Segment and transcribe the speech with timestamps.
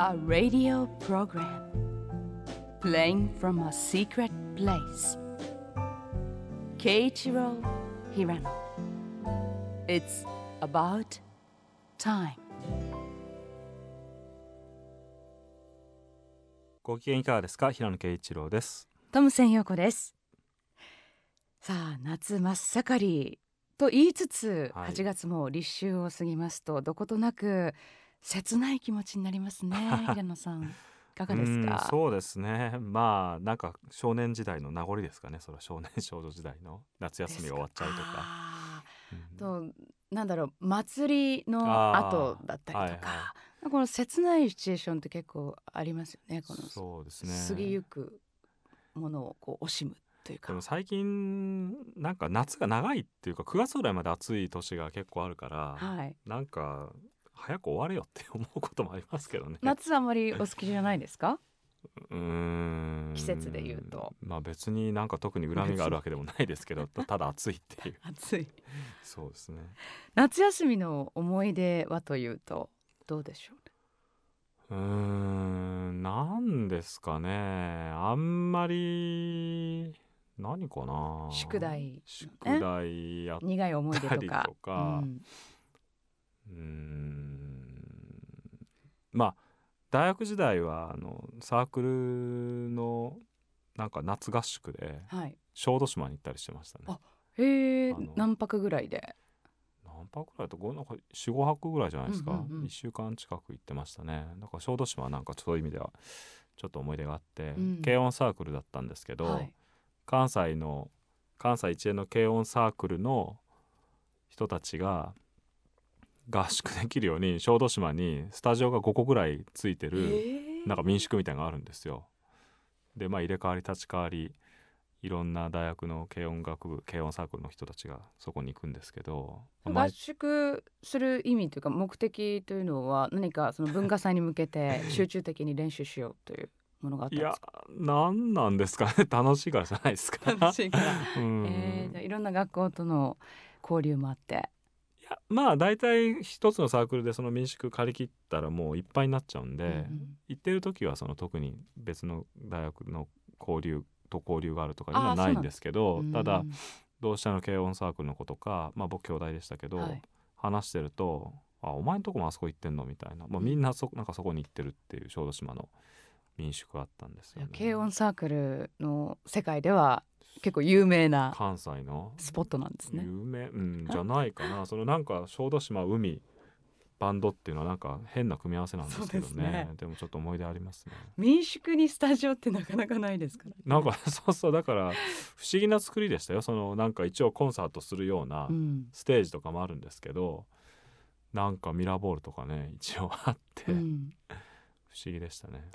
[0.00, 1.70] A radio program
[2.80, 5.16] playing from a secret place.
[6.78, 7.62] Keiichiro
[8.12, 8.50] Hirano.
[9.86, 10.26] It's
[10.60, 11.20] about
[11.96, 12.34] time.
[16.82, 20.16] ご機嫌いかがですか平野啓一郎ですトムセン陽子です
[21.60, 23.38] さあ夏真っ盛り
[23.78, 27.74] と言いつつ、はい8月も立秋を過ぎますとどことなく
[28.24, 29.76] 切ない気持ちになりますね
[30.08, 30.62] 平野さん。
[30.64, 30.66] い
[31.16, 32.76] かがですうんかそうですね。
[32.80, 36.82] まあなんか少年時代の名残ですかねそれは少年少女時代の。
[36.98, 38.04] 夏休みが終わっちゃうとか。
[38.16, 39.18] あうん。
[39.36, 39.74] ーと
[40.10, 43.24] なんだろう祭りの後だったりとか、はい
[43.64, 47.32] はこの切ないシチュエーションって結構ありますよねこのそうですね。
[47.48, 48.20] 過ぎゆく
[48.94, 50.48] ものをこう惜しむというか。
[50.48, 56.16] でも最近なんか夏が長いっていうか9月ぐらいまで暑い年が結構あるから、はい。
[56.26, 56.92] なんか
[57.34, 59.58] 早く終われよって思うこともありますけどね。
[59.62, 61.38] 夏あまりお好きじゃないですか？
[62.10, 63.12] うーん。
[63.14, 64.14] 季節で言うと。
[64.22, 67.98] まあ別になんか特に恨みがあるわけでもないですけどた ただ暑いっていう。
[68.02, 68.48] 暑い。
[69.02, 69.60] そうですね。
[70.14, 72.70] 夏休みの思い出はというと
[73.06, 73.56] どうでしょう？
[73.56, 73.62] ね
[74.70, 77.90] うーんなんですかね。
[77.94, 79.92] あんまり
[80.38, 81.28] 何かな。
[81.30, 82.02] 宿題。
[82.06, 84.14] 宿題やっ苦い思い出とか。
[84.16, 85.02] たりとか
[86.50, 87.23] うん
[89.14, 89.34] まあ
[89.90, 93.16] 大学時代はあのサークルの
[93.76, 95.36] なんか夏合宿ではい。
[95.54, 96.84] 小豆島に行ったりしてましたね。
[96.88, 96.98] あ
[97.38, 99.14] へえ何泊ぐらいで？
[99.84, 102.64] 何泊ぐらいとなんか45泊ぐらいじゃないですか、うんうんうん。
[102.64, 104.26] 1週間近く行ってましたね。
[104.40, 105.92] だから小豆島はなんかそういう意味では
[106.56, 107.82] ちょっと思い出があって、うん。
[107.84, 109.54] 軽音サークルだったんですけど、はい。
[110.06, 110.90] 関西の
[111.38, 113.36] 関西一円の軽音サークルの
[114.28, 115.14] 人たちが
[116.30, 122.06] 合宿できるように小豆島にスタジオが5個ぐらいついてる、えなんか民宿みたいなのがあるんですよ。
[122.96, 124.32] でまあ入れ替わり立ち替わり
[125.02, 136.50] いろんな大学の軽音楽部軽音サークルの人たちがそこに行くんですけど、まあ合宿する意味というか目的というのは何かその文化祭に向けて 集中的に練習しようという
[136.82, 137.64] ものがあったいやんですか？
[137.78, 138.92] 何なんですかね？
[139.10, 140.30] 楽しいからじゃないですか。
[140.32, 141.46] 楽しいから、 うん。
[141.46, 143.16] えーじゃあいろんな学校との
[143.62, 144.34] 交流もあって。
[144.34, 144.38] い
[145.14, 150.16] やまあ大体一つのサークルでその民宿借り切ったらもういっぱいになっちゃうんで、うんうん。
[150.28, 153.08] 行ってる時はその特に別の大学の
[153.40, 156.44] 交流と交流があるとかいうのはなんんですけどうんただ
[157.00, 160.02] 同志社の軽音サークルの子とか、まあ、僕兄弟でしたけど、はい。
[160.36, 161.32] 話してると
[161.62, 165.70] 「あお前んとこもあそこ行ってんの?」みたいな、まあ、みんなそなんかそこに行ってるっていう小豆島の
[166.36, 167.48] 民宿があったんですよ、ね。
[167.56, 170.02] 軽音サークルの世界では
[170.42, 172.12] 結構有名な関西の？
[172.18, 173.02] スポットなんですね。
[173.04, 174.66] 有名、うん、じゃないかな。
[174.66, 176.20] そのなんか小豆島海
[176.98, 179.42] バンドっていうのはなんか変な組み合わせなんですけどね。
[179.42, 179.70] ね。
[179.76, 180.94] でもちょっと思い出ありますね。
[181.16, 184.52] 民宿にスタジオってなかなかないですから、なんか そうそう。
[184.52, 184.92] だから
[185.36, 186.42] 不思議な作りでしたよ。
[186.42, 188.88] そのなんか一応コンサートするようなうん。
[188.92, 190.46] ステージとかもあるんですけど
[191.32, 194.14] なんかミラーボールとかね一応あって、うん。
[194.88, 195.68] 不思議でしたね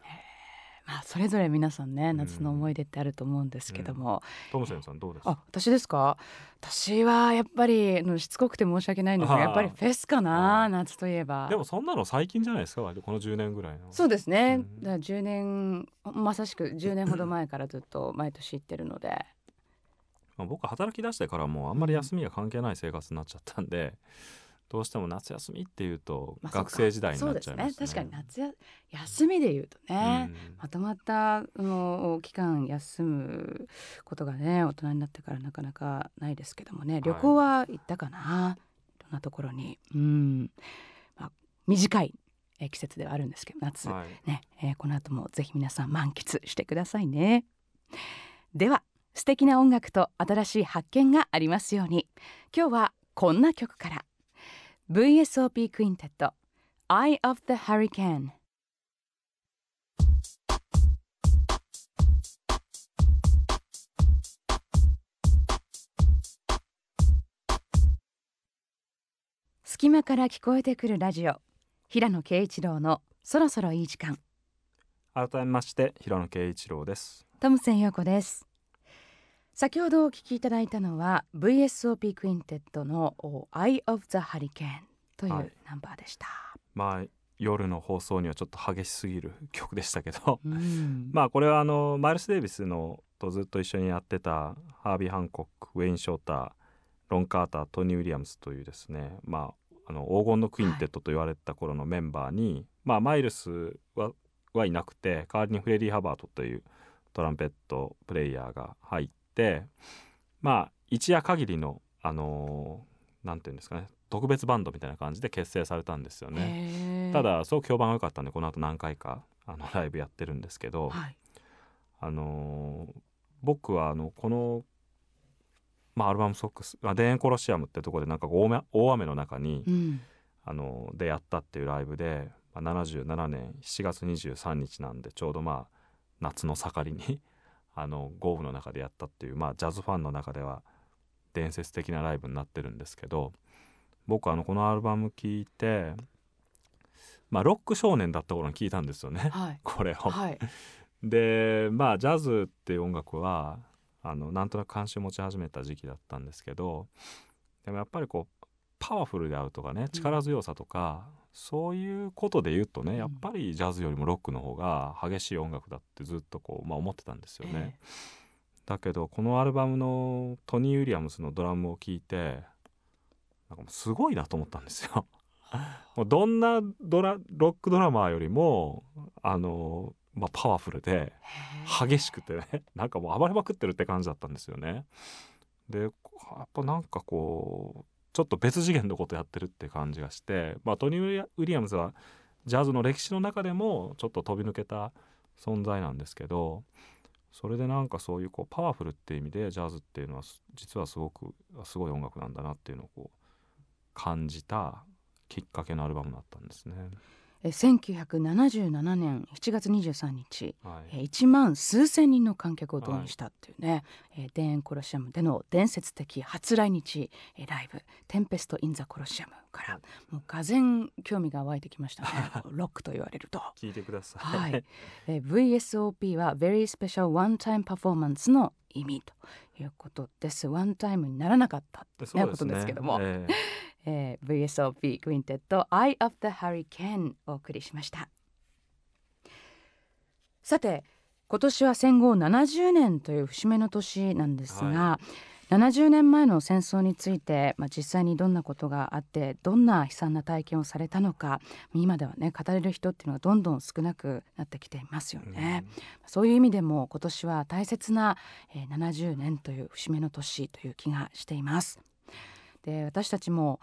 [0.89, 2.17] まあ、それぞれ皆さんねん。
[2.17, 6.17] 夏の思い出ってあると思うんですけども、トムセンさんどうですあ私ですか？
[6.59, 11.47] 私はやっぱりしつこくて申し訳ないんですがやっぱりフェスかあなー夏といえば。
[11.47, 12.81] でもそんなの最近じゃないですか？
[12.81, 13.91] この10年ぐらいの。
[13.91, 14.83] そうですね、うん。
[14.83, 19.25] だから10年まさしく10年ほど前からずっと毎年行ってるので。
[20.37, 23.93] まあ、僕働き出してからもうあんまり休みが関係ない生活になっちゃったんで、
[24.69, 27.73] どうしても夏休みっていうと学生時代になっちゃいますね。
[27.73, 27.95] そうですね。
[27.95, 28.51] 確かに夏や
[28.91, 30.55] 休みで言うとね、うん。
[30.57, 33.67] まとまったあの期間休む
[34.05, 38.57] ことがね大人になってからなかなかないですけどもね旅行は行ったかな、
[38.99, 39.79] い、ろんなところに？
[39.95, 40.51] うん、
[41.17, 41.31] まあ、
[41.65, 42.13] 短い
[42.59, 44.29] えー季節ではあるんですけど夏、はい。
[44.29, 47.43] ね、えーこの後もぜひ皆さん満喫してくださいね。
[48.53, 48.83] では
[49.15, 52.07] 素敵な音楽と新しい発見がありますように。
[52.55, 54.05] 今日はこんな曲から
[54.91, 56.33] VSOP クインテット
[56.87, 58.29] Eye of the Hurricane.
[69.63, 71.33] 隙間から聞こえてくるラジオ
[71.87, 74.17] 平野啓一郎のそろそろいい時間
[75.13, 77.27] 改めまして平野啓一郎です。
[77.39, 78.49] トムセン陽子です
[79.53, 84.88] 先ほどお聞きいただいたのは VSOP クインテットのお Eye of the Hurricane
[85.19, 86.27] というはいナンバーでした、
[86.73, 87.07] まあ
[87.37, 91.09] 夜の放送にはちょっと激しすぎる曲でしたけど、うん。
[91.13, 96.49] まあこれはあのマイルス・デイビスのとずっと一緒にやってたハービー・ハンコックウェイン・ショーター
[97.07, 99.17] ロン・カータートニー・ウィリアムスというですね。
[99.23, 104.11] まああの黄金のクインテットと言われた頃のメンバーに、まあ、マイルスは
[104.53, 106.63] はいなくて代わりにフレディ・ハバートという
[107.13, 109.63] トランペットプレイヤーが入って
[110.41, 112.85] まあ一夜限りのあの
[113.23, 117.11] なんていうんですかね特別バンドみたいな感じで結成されたんですよね。
[117.13, 121.15] ただすごく評判が良かったんでこの後何回かあのライブやってるんですけど、はい、
[121.99, 122.87] あの
[123.41, 124.63] 僕はあのこの、
[125.95, 130.01] まあ、アルバムソックス「あ、田園コロシアム」ってとこでなんか大雨大雨の中に、うん、
[130.43, 135.79] あのでやったっていうライブで、まあ、77年7月23日なんでちょうどまあ
[136.19, 137.19] 夏の盛りに
[137.75, 140.63] あの豪雨の中でやったっていう、まあ、ジャズファンの中では
[141.33, 143.31] 伝説的なライブになってるんですけど
[144.09, 145.93] 僕あのこのアルバム聴いて、
[147.29, 150.09] まあ、ロック少年だった頃に聴いたんですよね、はい、 これを。
[150.09, 150.39] はい、
[151.03, 153.59] でまあジャズっていう音楽は
[154.01, 156.87] あのなんとなく関心を持ち始めた時期だったんですけど
[157.65, 158.47] でもやっぱりこう
[158.79, 167.77] パワフルであるとかね力強さとか、そういうことで言うとねやっぱりジャズよりもロックの方が激しい音楽だってずっとこう、まあ、思ってたんですよね。
[167.77, 168.19] え
[168.65, 172.41] だけどこのアルバムのトニー・ウィリアムスのドラムを聴いて
[173.49, 175.05] なんかもうすごいなと思ったんですよ。
[175.95, 178.83] もうどんなドラロックドラマーよりも
[179.23, 181.13] あの、まあ、パワフルで
[181.79, 184.85] へ激しくてね なんかもう暴れまくってるって感じだったんですよね。
[185.69, 185.91] でやっ
[186.53, 191.93] ぱなんかこうちょっと別次元のことやってるって感じがして、まあ、トニー・ウィリアムズは
[192.45, 194.91] ジャズの歴史の中でもちょっと飛び抜けた
[195.37, 196.63] 存在なんですけど
[197.31, 203.18] それでなんかそういうこうパワフルっていう意味でジャズっていうのはす実はすごくすごい音楽なんだなっていうのをこう
[203.99, 204.85] 感じた
[205.27, 206.73] きっかけのアルバムだったんですね。
[207.43, 210.55] え1977年7月23日。
[210.63, 210.99] はい。
[210.99, 213.83] え1万数千人の観客を動員したっていうね、
[214.17, 219.79] えー田園コロシアムでの伝説的初来日えーライブ「Tempest in the Colosseum」から。
[220.09, 222.09] もうがぜん興味が湧いてきましたね。
[222.51, 223.41] ロックと言われると。
[223.57, 224.23] 聞いてください。
[224.23, 224.65] はい、
[225.07, 229.13] えー VSOP は Very Special One Time Performance の意味と
[229.61, 230.47] いうことです。
[230.47, 232.25] One Time にならなかったって、ね。
[232.25, 238.07] ことですけども、えええー VSOP クインテット Eye of the Hurricane お送りしました
[240.43, 240.83] さて
[241.27, 244.99] 今年は戦後70年という節目の年なんですが、
[245.51, 251.39] 70年前の戦争について、まあ、実際にどんなことがあってどんな悲惨な体験をされたのか
[251.73, 255.65] 今ではね語れる人っていうのがどんどん少なくなってきていますよね。
[256.07, 258.17] そういう意味でも今年は大切な、
[258.55, 261.79] えー70年という節目の年という気がしています。
[262.63, 263.59] で私たちも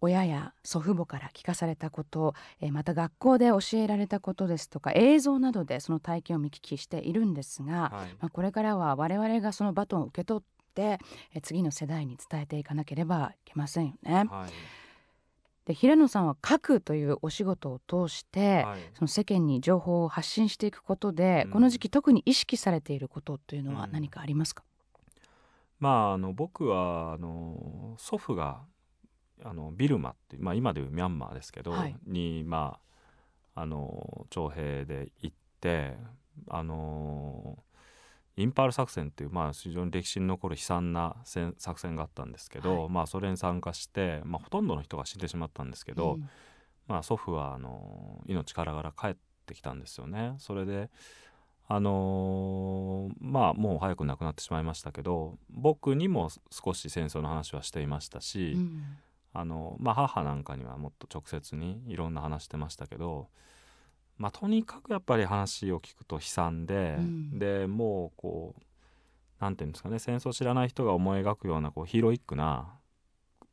[0.00, 8.14] 親や祖父母から聞かされたこと、えーまた学校で教えられたことですとか映像などでその体験を見聞きしているんですが、はい。
[8.20, 10.44] まあ、これからは我々がそのバトンを受け取っ
[10.74, 10.98] て、
[11.34, 14.24] えー次の世代に伝えていかなければいけませんよね。
[14.30, 14.52] はい。
[15.66, 18.80] で平野さんは書くというお仕事を通して、はい。
[18.94, 21.50] その世間に情報を発信していくことで、うん。
[21.50, 23.92] この時期特に意識されていることというのはうん。
[23.92, 24.62] 何かありますか、
[25.78, 28.62] まああの僕はあの祖父が
[29.44, 31.96] あのビルマっていう、まあ、今でいうミャンマーですけど、はい。
[32.06, 32.78] にま
[33.54, 35.96] ああの徴兵で行って
[36.48, 37.58] あの
[38.36, 42.88] インパール作戦っていう、まあ、非常に歴史に残る悲惨な戦作戦があったんですけど、はい。
[42.88, 46.28] まあ、それに参加して、まあ、ほとんどの人が死んでしまったんですけど、うん。
[46.86, 50.36] まあ、祖父はあの命からがら帰ってきたんですよね。
[50.38, 50.88] それで
[51.70, 58.82] あのーまあもう早く亡くなってしまいましたけど僕にも少し戦争の話はしていましたし、うん
[59.34, 63.28] あのまあ、母なんかにはもっと直接にいろんな話してましたけど、
[64.16, 68.62] まあ、とにかくやっぱり話を聞くと悲惨で、うんでもうこう
[69.40, 72.74] なんていうんですかね戦争を知らない人が思い描くようなこうヒーロイックな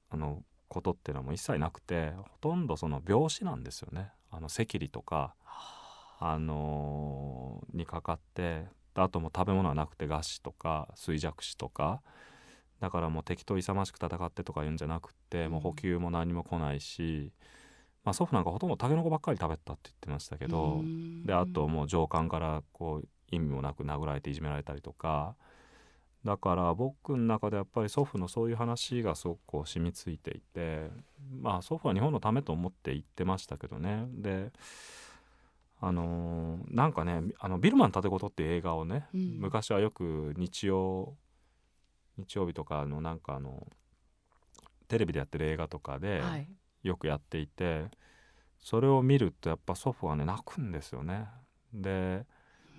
[0.10, 4.10] あのことっていうのはもう一切なくてほとんどその病死なんですよね。
[4.32, 5.85] あの赤痢とかあ
[6.38, 12.02] のーにかかってあともう食べ物はなくて餓死とか衰弱死とか
[12.80, 17.32] だからもう敵と勇ましく戦ってとか言うんじゃなくってもう補給も何も来ないし、
[18.04, 21.26] まあ、祖父なんかほとんどタケノコばっかり食べたって言ってましたけど、うん。
[21.26, 25.36] であともう上官からこう意味もなく殴られていじめられたりとか
[26.24, 30.90] だから僕の中でやっぱり祖父のそういう話がすごくこう染みついていて
[31.42, 34.06] まあ祖父は日本のためと思って言ってましたけどね。
[34.10, 34.52] で
[35.82, 41.16] あのーなんかね「あのビルマン盾事」っていう映画をね、うん昔はよく日曜
[42.18, 43.68] 日曜日とかのなんかあの
[44.88, 46.48] テレビでやってる映画とかではい
[46.84, 47.90] よくやっていて、
[48.60, 51.28] それを見るとやっぱ祖父はね泣くんですよね。
[51.74, 52.28] で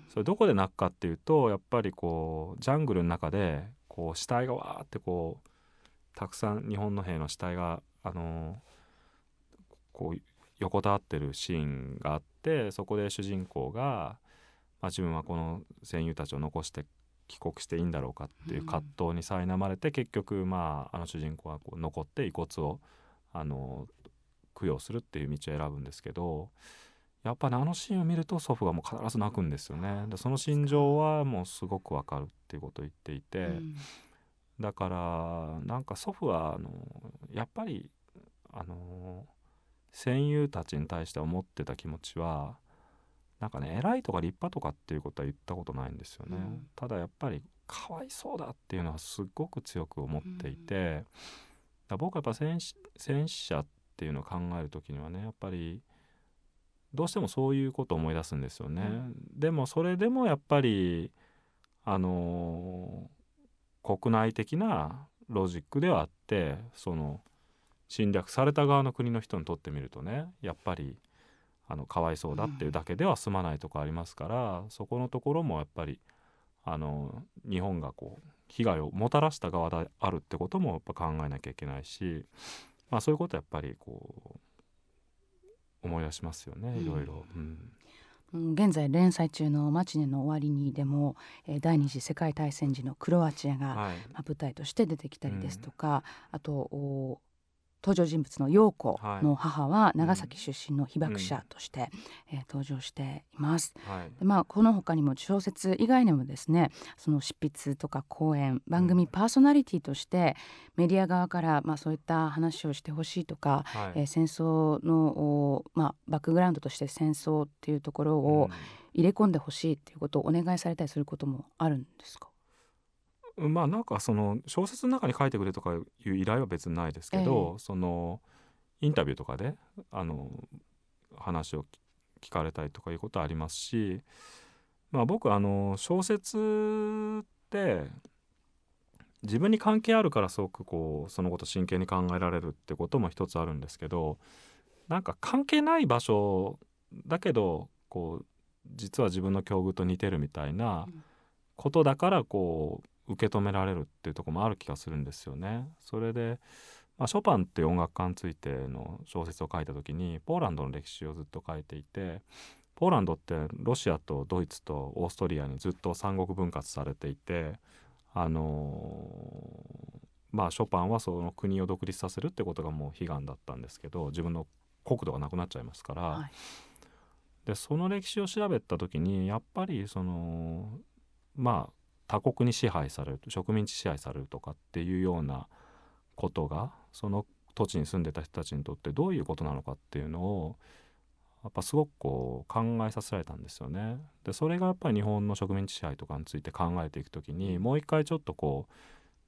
[0.08, 5.48] それどこで泣くかっていうとやっぱりこうジャングルの中でこう死体がわーってこう
[6.14, 8.62] たくさん日本の兵の死体があの
[9.92, 10.20] こう
[10.58, 14.18] 横たわってるシーンがあってそこで主人公が、ま
[14.82, 16.84] あ、自分はこの戦友たちを残して
[17.28, 22.80] 帰国していいんだろうかっていう葛藤に苛まれて、結局まああの主人公はこう残って遺骨を
[23.32, 23.86] あの
[24.58, 26.50] 供養するっていう道を選ぶんですけど
[27.24, 30.04] やっぱねあのシーンを見ると祖父はもう必ず泣くんですよね。
[30.08, 33.74] でその心情はもうすごくわかるっていうことを言っていて、うん。
[34.60, 36.70] だからなんか祖父はあの
[37.32, 37.90] やっぱり
[38.52, 39.26] あの
[39.96, 42.58] 戦友たちに対して思ってた気持ちは
[43.40, 46.36] なんかね偉いとか立派とかっていうことは言ったことないんですよね。
[46.36, 51.04] うんただやっぱりかわいそうだっていうのはすっごく強く思っていて、だか
[51.88, 55.80] ら僕はやっぱ戦死戦死者っていうのを考える時にはねやっぱり
[56.92, 58.82] どうしてもそういうことを思い出すんですよね。
[59.34, 61.10] でもそれでもやっぱり
[61.84, 63.10] あの
[63.82, 67.22] 国内的なロジックではあってその
[67.88, 70.96] 侵略された側の国の人にとってみるとねやっぱり
[71.68, 75.98] あのかわいそうだっていうだけでは済まないとこありますから、そこのところもやっぱり
[76.62, 82.24] あの日本がこう被害をもたらした側であるってこともやっぱ考えなきゃいけないし、
[82.90, 84.36] まあ、そういうことやっぱりこ
[85.82, 87.24] う思い出しますよねいろいろ。
[87.34, 87.42] うん。
[87.42, 91.16] うん現在連載中の「マチネの終わりに」でも、
[91.46, 93.96] えー第二次世界大戦時のクロアチアが、はい。
[94.12, 96.02] まあ、舞台として出てきたりですとか、
[96.32, 97.20] あとお
[97.86, 101.90] 登場人物の陽子の母は長崎出身の被爆者として、
[102.32, 103.74] えー登場しています。
[103.86, 104.10] はい。
[104.18, 110.36] でまあ、この他にも小説以外にもですねその執筆とか講演番組パーソナリティとして
[110.76, 114.00] メディア側から、まあ、そういった話をしてほしいとか、はい。
[114.00, 118.50] えー戦争の、おまあ、バックグラウンドとして戦争っていうところを
[118.94, 122.35] 入れ込んでほしいっていうことをお願いされたりすることもあるんですか、うん
[123.36, 128.20] まあなんかその小説の中に書いてくれとかいう依頼は別にないですけど、その
[128.80, 129.54] インタビューとかで
[129.90, 130.30] あの
[131.16, 131.66] 話を
[132.20, 134.00] 聞かれたりとかいうことはありますし、
[134.90, 137.82] まあ、僕あの小説って
[139.22, 144.18] 自分に関係あるからすごくこうそのこと真剣に考えられるってことも一つあるんですけど
[144.88, 146.58] なんか関係ない場所
[147.06, 148.26] だけどこう
[148.74, 151.04] 実は自分の境遇と似てるみたいなうん。
[151.56, 155.68] ことだからこう受け止められるっていうところもある気がするんですよね。
[155.80, 156.38] それで、
[156.98, 162.22] まあ、ショパンっていう音楽家についての小説を書いた時にポーランドの歴史をずっと書いていて
[162.74, 167.58] ポーランドってロシアとドイツとオーストリアにずっと三国分割されていて
[168.14, 174.46] あのーまあショパンはその国を独立させるってことがもう悲願だったんですけど自分の
[174.84, 176.30] 国土がなくなっちゃいますから、はい
[177.46, 180.80] でその歴史を調べた時にやっぱりその
[181.36, 181.72] まあ
[182.06, 185.46] 他国に支配される植民地支配されるとかっていうような
[186.14, 190.56] ことがその土地に住んでた人たちにとってどういうことなのかっていうのを
[191.42, 193.98] やっぱすごくこう考えさせられたんですよね。
[194.24, 198.72] でそれがやっぱり日本の植民地支配とかについて考えていく時にもう一回ちょっとこう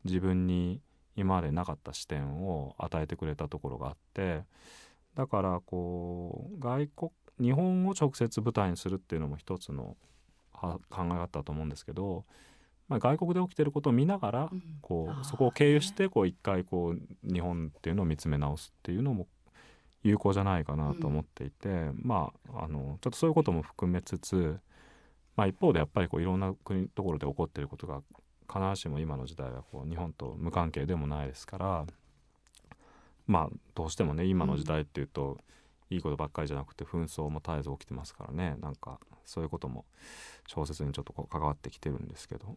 [0.05, 0.81] 自分に
[1.17, 4.43] 今までなかった視点を与えてくれたところがあって
[5.17, 9.97] だからこう外国日本を直接舞台にするっていうのも一つの
[10.53, 12.25] は考え方だと思うんですけど、
[12.89, 19.27] まあ、外国で起きてることを見ながらこうそこを経由してこう一回こう日本っていうのを見つめ直すっていうのも
[20.03, 24.59] 有効じゃないかなと思っていて、まああのちょっとそういうことも含めつつ、
[25.37, 28.01] まあ、一方でやっぱりこういろんな国ところで起こっていることが
[28.51, 31.85] 必ずしも今の時代はこう日本と無関係でもないですから
[33.27, 35.37] まあどうしてもね今の時代っていうと、
[35.91, 38.57] いいことばっかりじゃなくて紛争も絶えず起きてますからね。
[38.61, 39.85] なんかそういうことも
[40.47, 42.57] 小説にちょっとこう関わってきてるんですけど。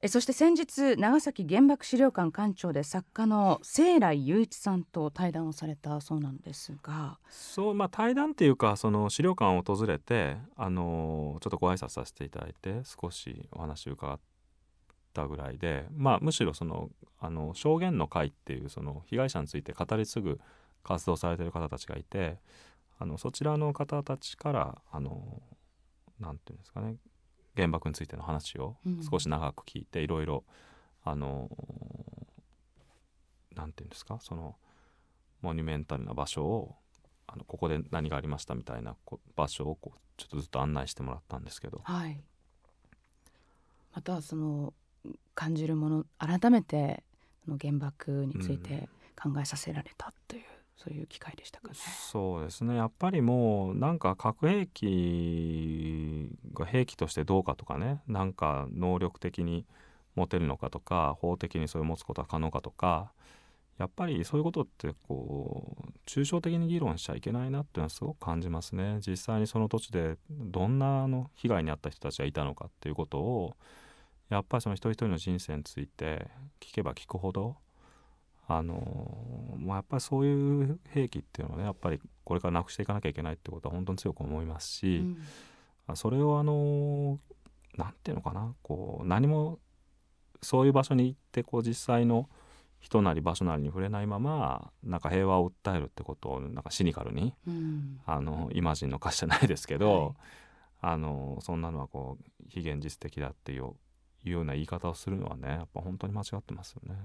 [0.00, 14.20] えそして先日長崎原爆資料館館長で作家の清来雄一さんと対談をされたそうなんですが、そうまあ対談っていうかその資料館を訪れてあのちょっとご挨拶させていただいて少しお話を伺っ
[15.12, 20.40] たぐらいでまあむしろそのあの証言の会っていうその被害者について語り継ぐ
[20.84, 22.38] 活動されてる方たちがいて
[23.00, 25.42] あのそちらの方たちからあの
[26.20, 26.94] なんていうんですかね
[27.58, 29.02] 原爆についての話をうん。
[29.02, 30.44] 少し長く聞いていろいろ
[31.04, 31.50] あの
[33.54, 34.18] なんていうんですか？
[34.20, 34.56] その
[35.42, 36.76] モニュメンタルな場所を
[37.26, 41.80] あのここで何がありましたみたいなこ場所をこうちょっとずっと案内してもらったんですけど。
[41.84, 42.20] はい、
[43.94, 44.72] またその
[45.34, 47.02] 感じるもの改めて
[47.60, 48.88] 原爆について
[49.20, 50.42] 考えさせられたという、
[50.78, 51.74] そういう機会でしたかね。
[51.74, 59.66] そうですねやっぱりもうなんか核兵器が兵器としてどうかとかねなんか能力的に
[60.14, 63.12] 持てるのかとか法的にそれを持つことは可能かとか
[63.78, 73.56] やっぱりそういうことってこう抽象的に議論しちゃいけないなっていうのはすごく感じますね実際にその土地でどんなあの被害に遭った人たちがいたのかっていうことを
[74.30, 76.26] やっぱりその一人一人の人生について
[76.60, 77.56] 聞けば聞くほど
[78.50, 85.04] あのもうやっぱりそういう兵器っていうのはねやっぱりこれからなくしていかなきゃいけないってことは本当に強く思いますし、
[85.88, 87.18] うん、それをあの
[87.76, 89.58] 何て言うのかなこう何も
[90.42, 92.28] そういう場所に行ってこう実際の
[92.80, 100.14] 人なり場所なりに触れないままなんか平和を訴えるってことをなんかシニカルに、うん、あのイマジンの歌詞じゃないですけど、
[100.80, 103.72] はい、あのそんなのはこう非現実的だっていう
[104.24, 106.96] いうような言い方をするのはねやっぱ本当に間違ってますよね。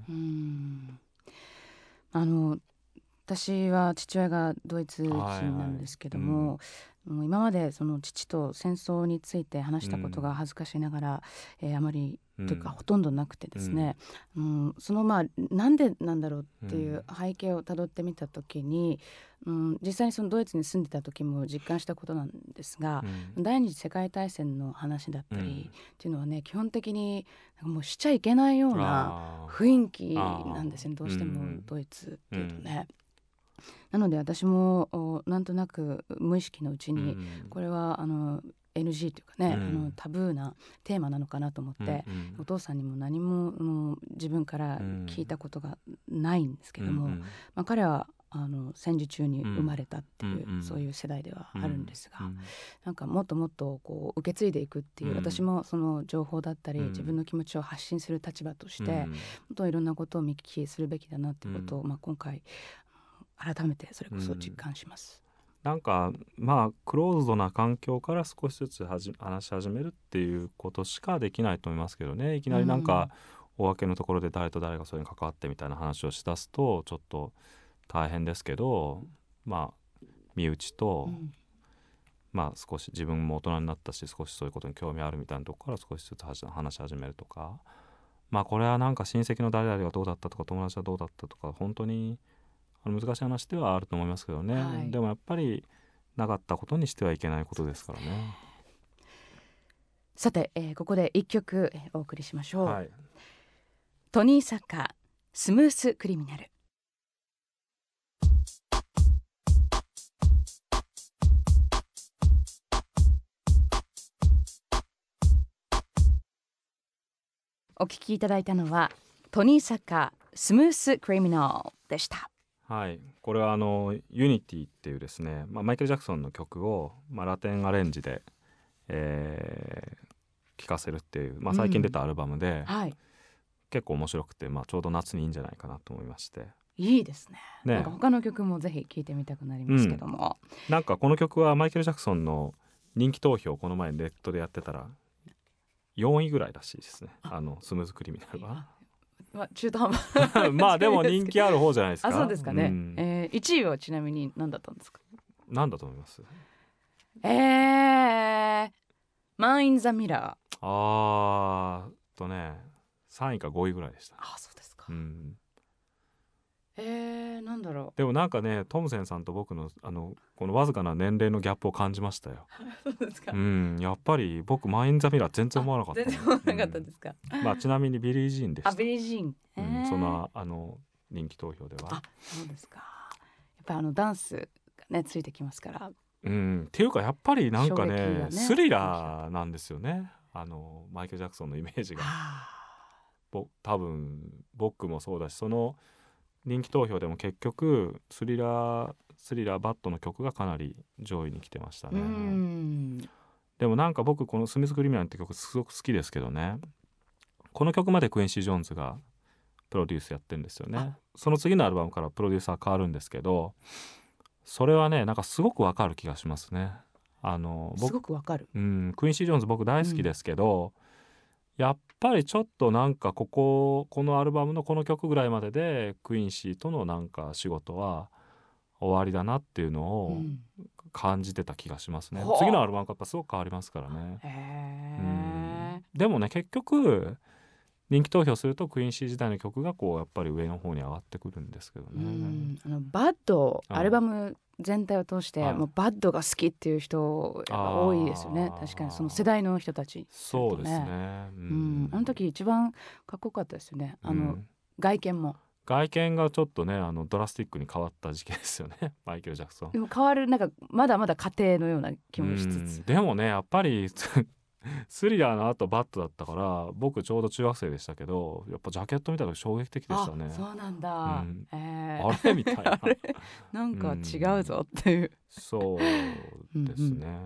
[1.28, 1.34] うん
[2.14, 2.58] あの
[3.26, 5.14] 私は父親がドイツ人
[5.58, 6.58] なんですけども、はいはい。
[7.08, 11.24] うん、もう今までその父と戦争について話したことが恥ずかしながら、
[11.62, 13.96] うん、えー、あまり、うん、とかほとんどなくてですね、
[14.36, 19.00] うん、うん、そのまあなんでなんだろうっていう背景をたどってみた時に、
[19.46, 23.04] うん、実際にそのドイツに住んでた時も実感したことなんですが、
[23.38, 27.28] 第二次世界大戦の話だったりっていうのはね基本的に
[27.62, 30.96] もうしちゃいけないような雰囲気なんですね。
[30.96, 32.88] どうしてもドイツっていうとね。
[33.92, 37.16] なので私もなんとなく無意識のうちに
[37.50, 38.42] これはあの
[38.76, 45.78] NG というかね、うん、あのタブーなテーマなのかなと思って、うんうん、お父さんにも何もあの自分から聞いたことが
[46.08, 47.26] ないんですけども、うんうん、ま
[47.58, 52.40] あ、彼はあの戦時中に生まれたっていう、うん、そういう世代ではあるんですが、うん、
[52.84, 59.14] なんかもっともっとこう受け継いでいくっていう、うん、私もその情報だったり、自分の気持ちを発信する立場として、も
[59.54, 62.42] っといろんなことを見聞きするべきだなっていうことを、まあ、今回
[63.38, 65.23] 改めてそれこそ実感します。
[65.64, 72.36] うん、なんかまあクローズドな環境から少しずつはじ話し始めるっていうことしかできないと思いますけどね。
[72.36, 73.10] いきなりなんか
[73.58, 77.32] お分けのところで誰と誰がそれに関わってみたいな話をしだすとちょっと
[77.88, 79.04] 大変ですけど
[79.46, 80.06] まあ
[80.36, 81.34] 身内と、うん、
[82.32, 87.60] まあ少し自分も大人になったし少しそういうことに興味あるみたいなとこから少しずつ話し始めるとか。
[88.34, 92.18] まあこれはなんか親戚の誰々がどうだったとか友達はどうだったとか本当に
[92.86, 95.64] あの難しい話ではあると思いますけどね、はい、でもやっぱり
[96.16, 98.36] なかったことにしてはいけないことですからね。
[100.16, 102.90] さて、えー、ここで一曲お送りしましょう、はい、
[104.12, 104.90] トニー・サッカー
[105.34, 106.50] Smooth Criminal。
[117.80, 118.92] お聞きいただいたのは
[119.32, 122.30] トニー・サッカー Smooth Criminal でした
[122.68, 123.00] はい。
[123.22, 128.22] これはあの Unity っていうですね、まあ、マイケル・ジャクソンの曲を、まあ、ラテンアレンジで、
[128.88, 132.96] えー、聴かせるっていう、まあ、最近出たアルバムで、うんはい、
[133.70, 136.48] 結構面白くて、まあ、ちょうど夏にいいんじゃないかなと思いまして。
[136.78, 137.40] いいですね。
[137.66, 137.76] ね。
[137.76, 142.54] なんか他の曲もぜひ聴いてみたくなりますけども、うん、なんかこの曲はマイケル・ジャクソンの
[142.96, 144.88] 人気投票この前ネットでやってたら
[145.98, 147.12] 4位ぐらいらしいですね。
[147.22, 147.40] あ。
[147.40, 148.68] のスムーズクリミナルは。
[149.34, 152.10] まあ、中途半端 まあでも人気ある方じゃないですか。
[152.10, 152.66] あそうですかね。
[152.66, 155.00] うん、えー、1位はちなみに何だったんですか？
[155.48, 156.22] 何だと思います？
[157.24, 158.72] えー、
[159.38, 160.58] Man in the Mirrorー。
[160.62, 162.54] あーとね、
[163.12, 164.16] 3位か5位ぐらいでした。
[164.20, 164.86] あそうですか。
[164.90, 165.36] うん。
[166.76, 172.48] えー、なんだろうでもなんかねトムセンさんと僕のあのこのわずかな年齢のギャップを感じましたよ。
[172.84, 173.32] そうですか。
[173.32, 176.04] うん、やっぱり僕 Man in the Mirror 全然思わなかった。
[176.04, 177.16] 全然思わなかったですか。
[177.32, 178.72] うん、まあちなみに Billie Jean でした。
[178.72, 179.36] あ Billie Jean。
[179.56, 180.80] うん、そのあの
[181.12, 181.96] 人気投票では。
[181.98, 182.80] あそうですか。
[182.80, 182.84] や
[183.62, 185.92] っぱりあのダンスがねついてきますから。
[186.24, 190.10] うん、っていうかやっぱりなんかね、ね、スリラーなんですよね。
[190.32, 192.04] あのマイケルジャクソンのイメージが。
[193.30, 195.76] ぼ多分僕もそうだしその。
[196.46, 203.08] 人気投票でも結局スリラースリラーバットの曲がかなり上位に来てましたね。
[203.58, 206.60] でもなんか僕この「スミス・クリミナル」って曲すごく好きですけどね。
[207.54, 208.98] この曲までクインシー・ジョーンズが
[209.70, 210.98] プロデュースやってるんですよね。
[211.16, 213.54] その次のアルバムからプロデューサー変わるんですけど
[214.44, 216.74] それはねなんかすごくわかる気がしますね。
[217.22, 220.74] あのすごくわかる、うん、クインシー・ジョーンズ僕大好きですけど、
[221.56, 228.10] やっぱりちょっとなんかこここのアルバムのこの曲ぐらいまででクイーンシーとのなんか仕事は
[228.82, 230.18] 終わりだなっていうのを
[230.92, 232.26] 感じてた気がしますね、う。
[232.26, 234.20] ん、次のアルバムやっぱすごく変わりますからね、
[235.00, 237.16] うん、でもね結局
[237.90, 242.58] 人気投票するとクイーンシー時代の曲がこうやっぱり上の方に上がってくるんですけどね。
[242.66, 248.52] あのバッドアルバム全体を通してもうバッドが好きっていう人多いですよね。
[248.60, 252.72] 確かにその世代の人たち、ね、そうですね、うん、うん、あの時一番
[253.06, 253.98] かっこよかったですよね。
[254.02, 254.48] あの、うん、
[254.80, 255.36] 外見も。
[255.66, 258.94] 外見がちょっとねあのドラスティックに変わった時期ですよね。
[259.06, 259.72] マイケル・ジャクソン。
[259.72, 262.78] でも変わるなんかまだまだ家庭のような気もしつつ。
[262.80, 262.84] うん。
[262.84, 263.90] でもねやっぱり
[264.88, 270.26] スリラーの後バッドだったから僕ちょうど中学生でしたけどやっぱジャケット見た時衝撃的でしたね。
[270.26, 271.48] あそうなんだ、うん。
[271.52, 272.02] え。
[272.02, 272.80] ーあれみたいな。
[273.52, 277.18] なんか違うぞっていう、そうですね、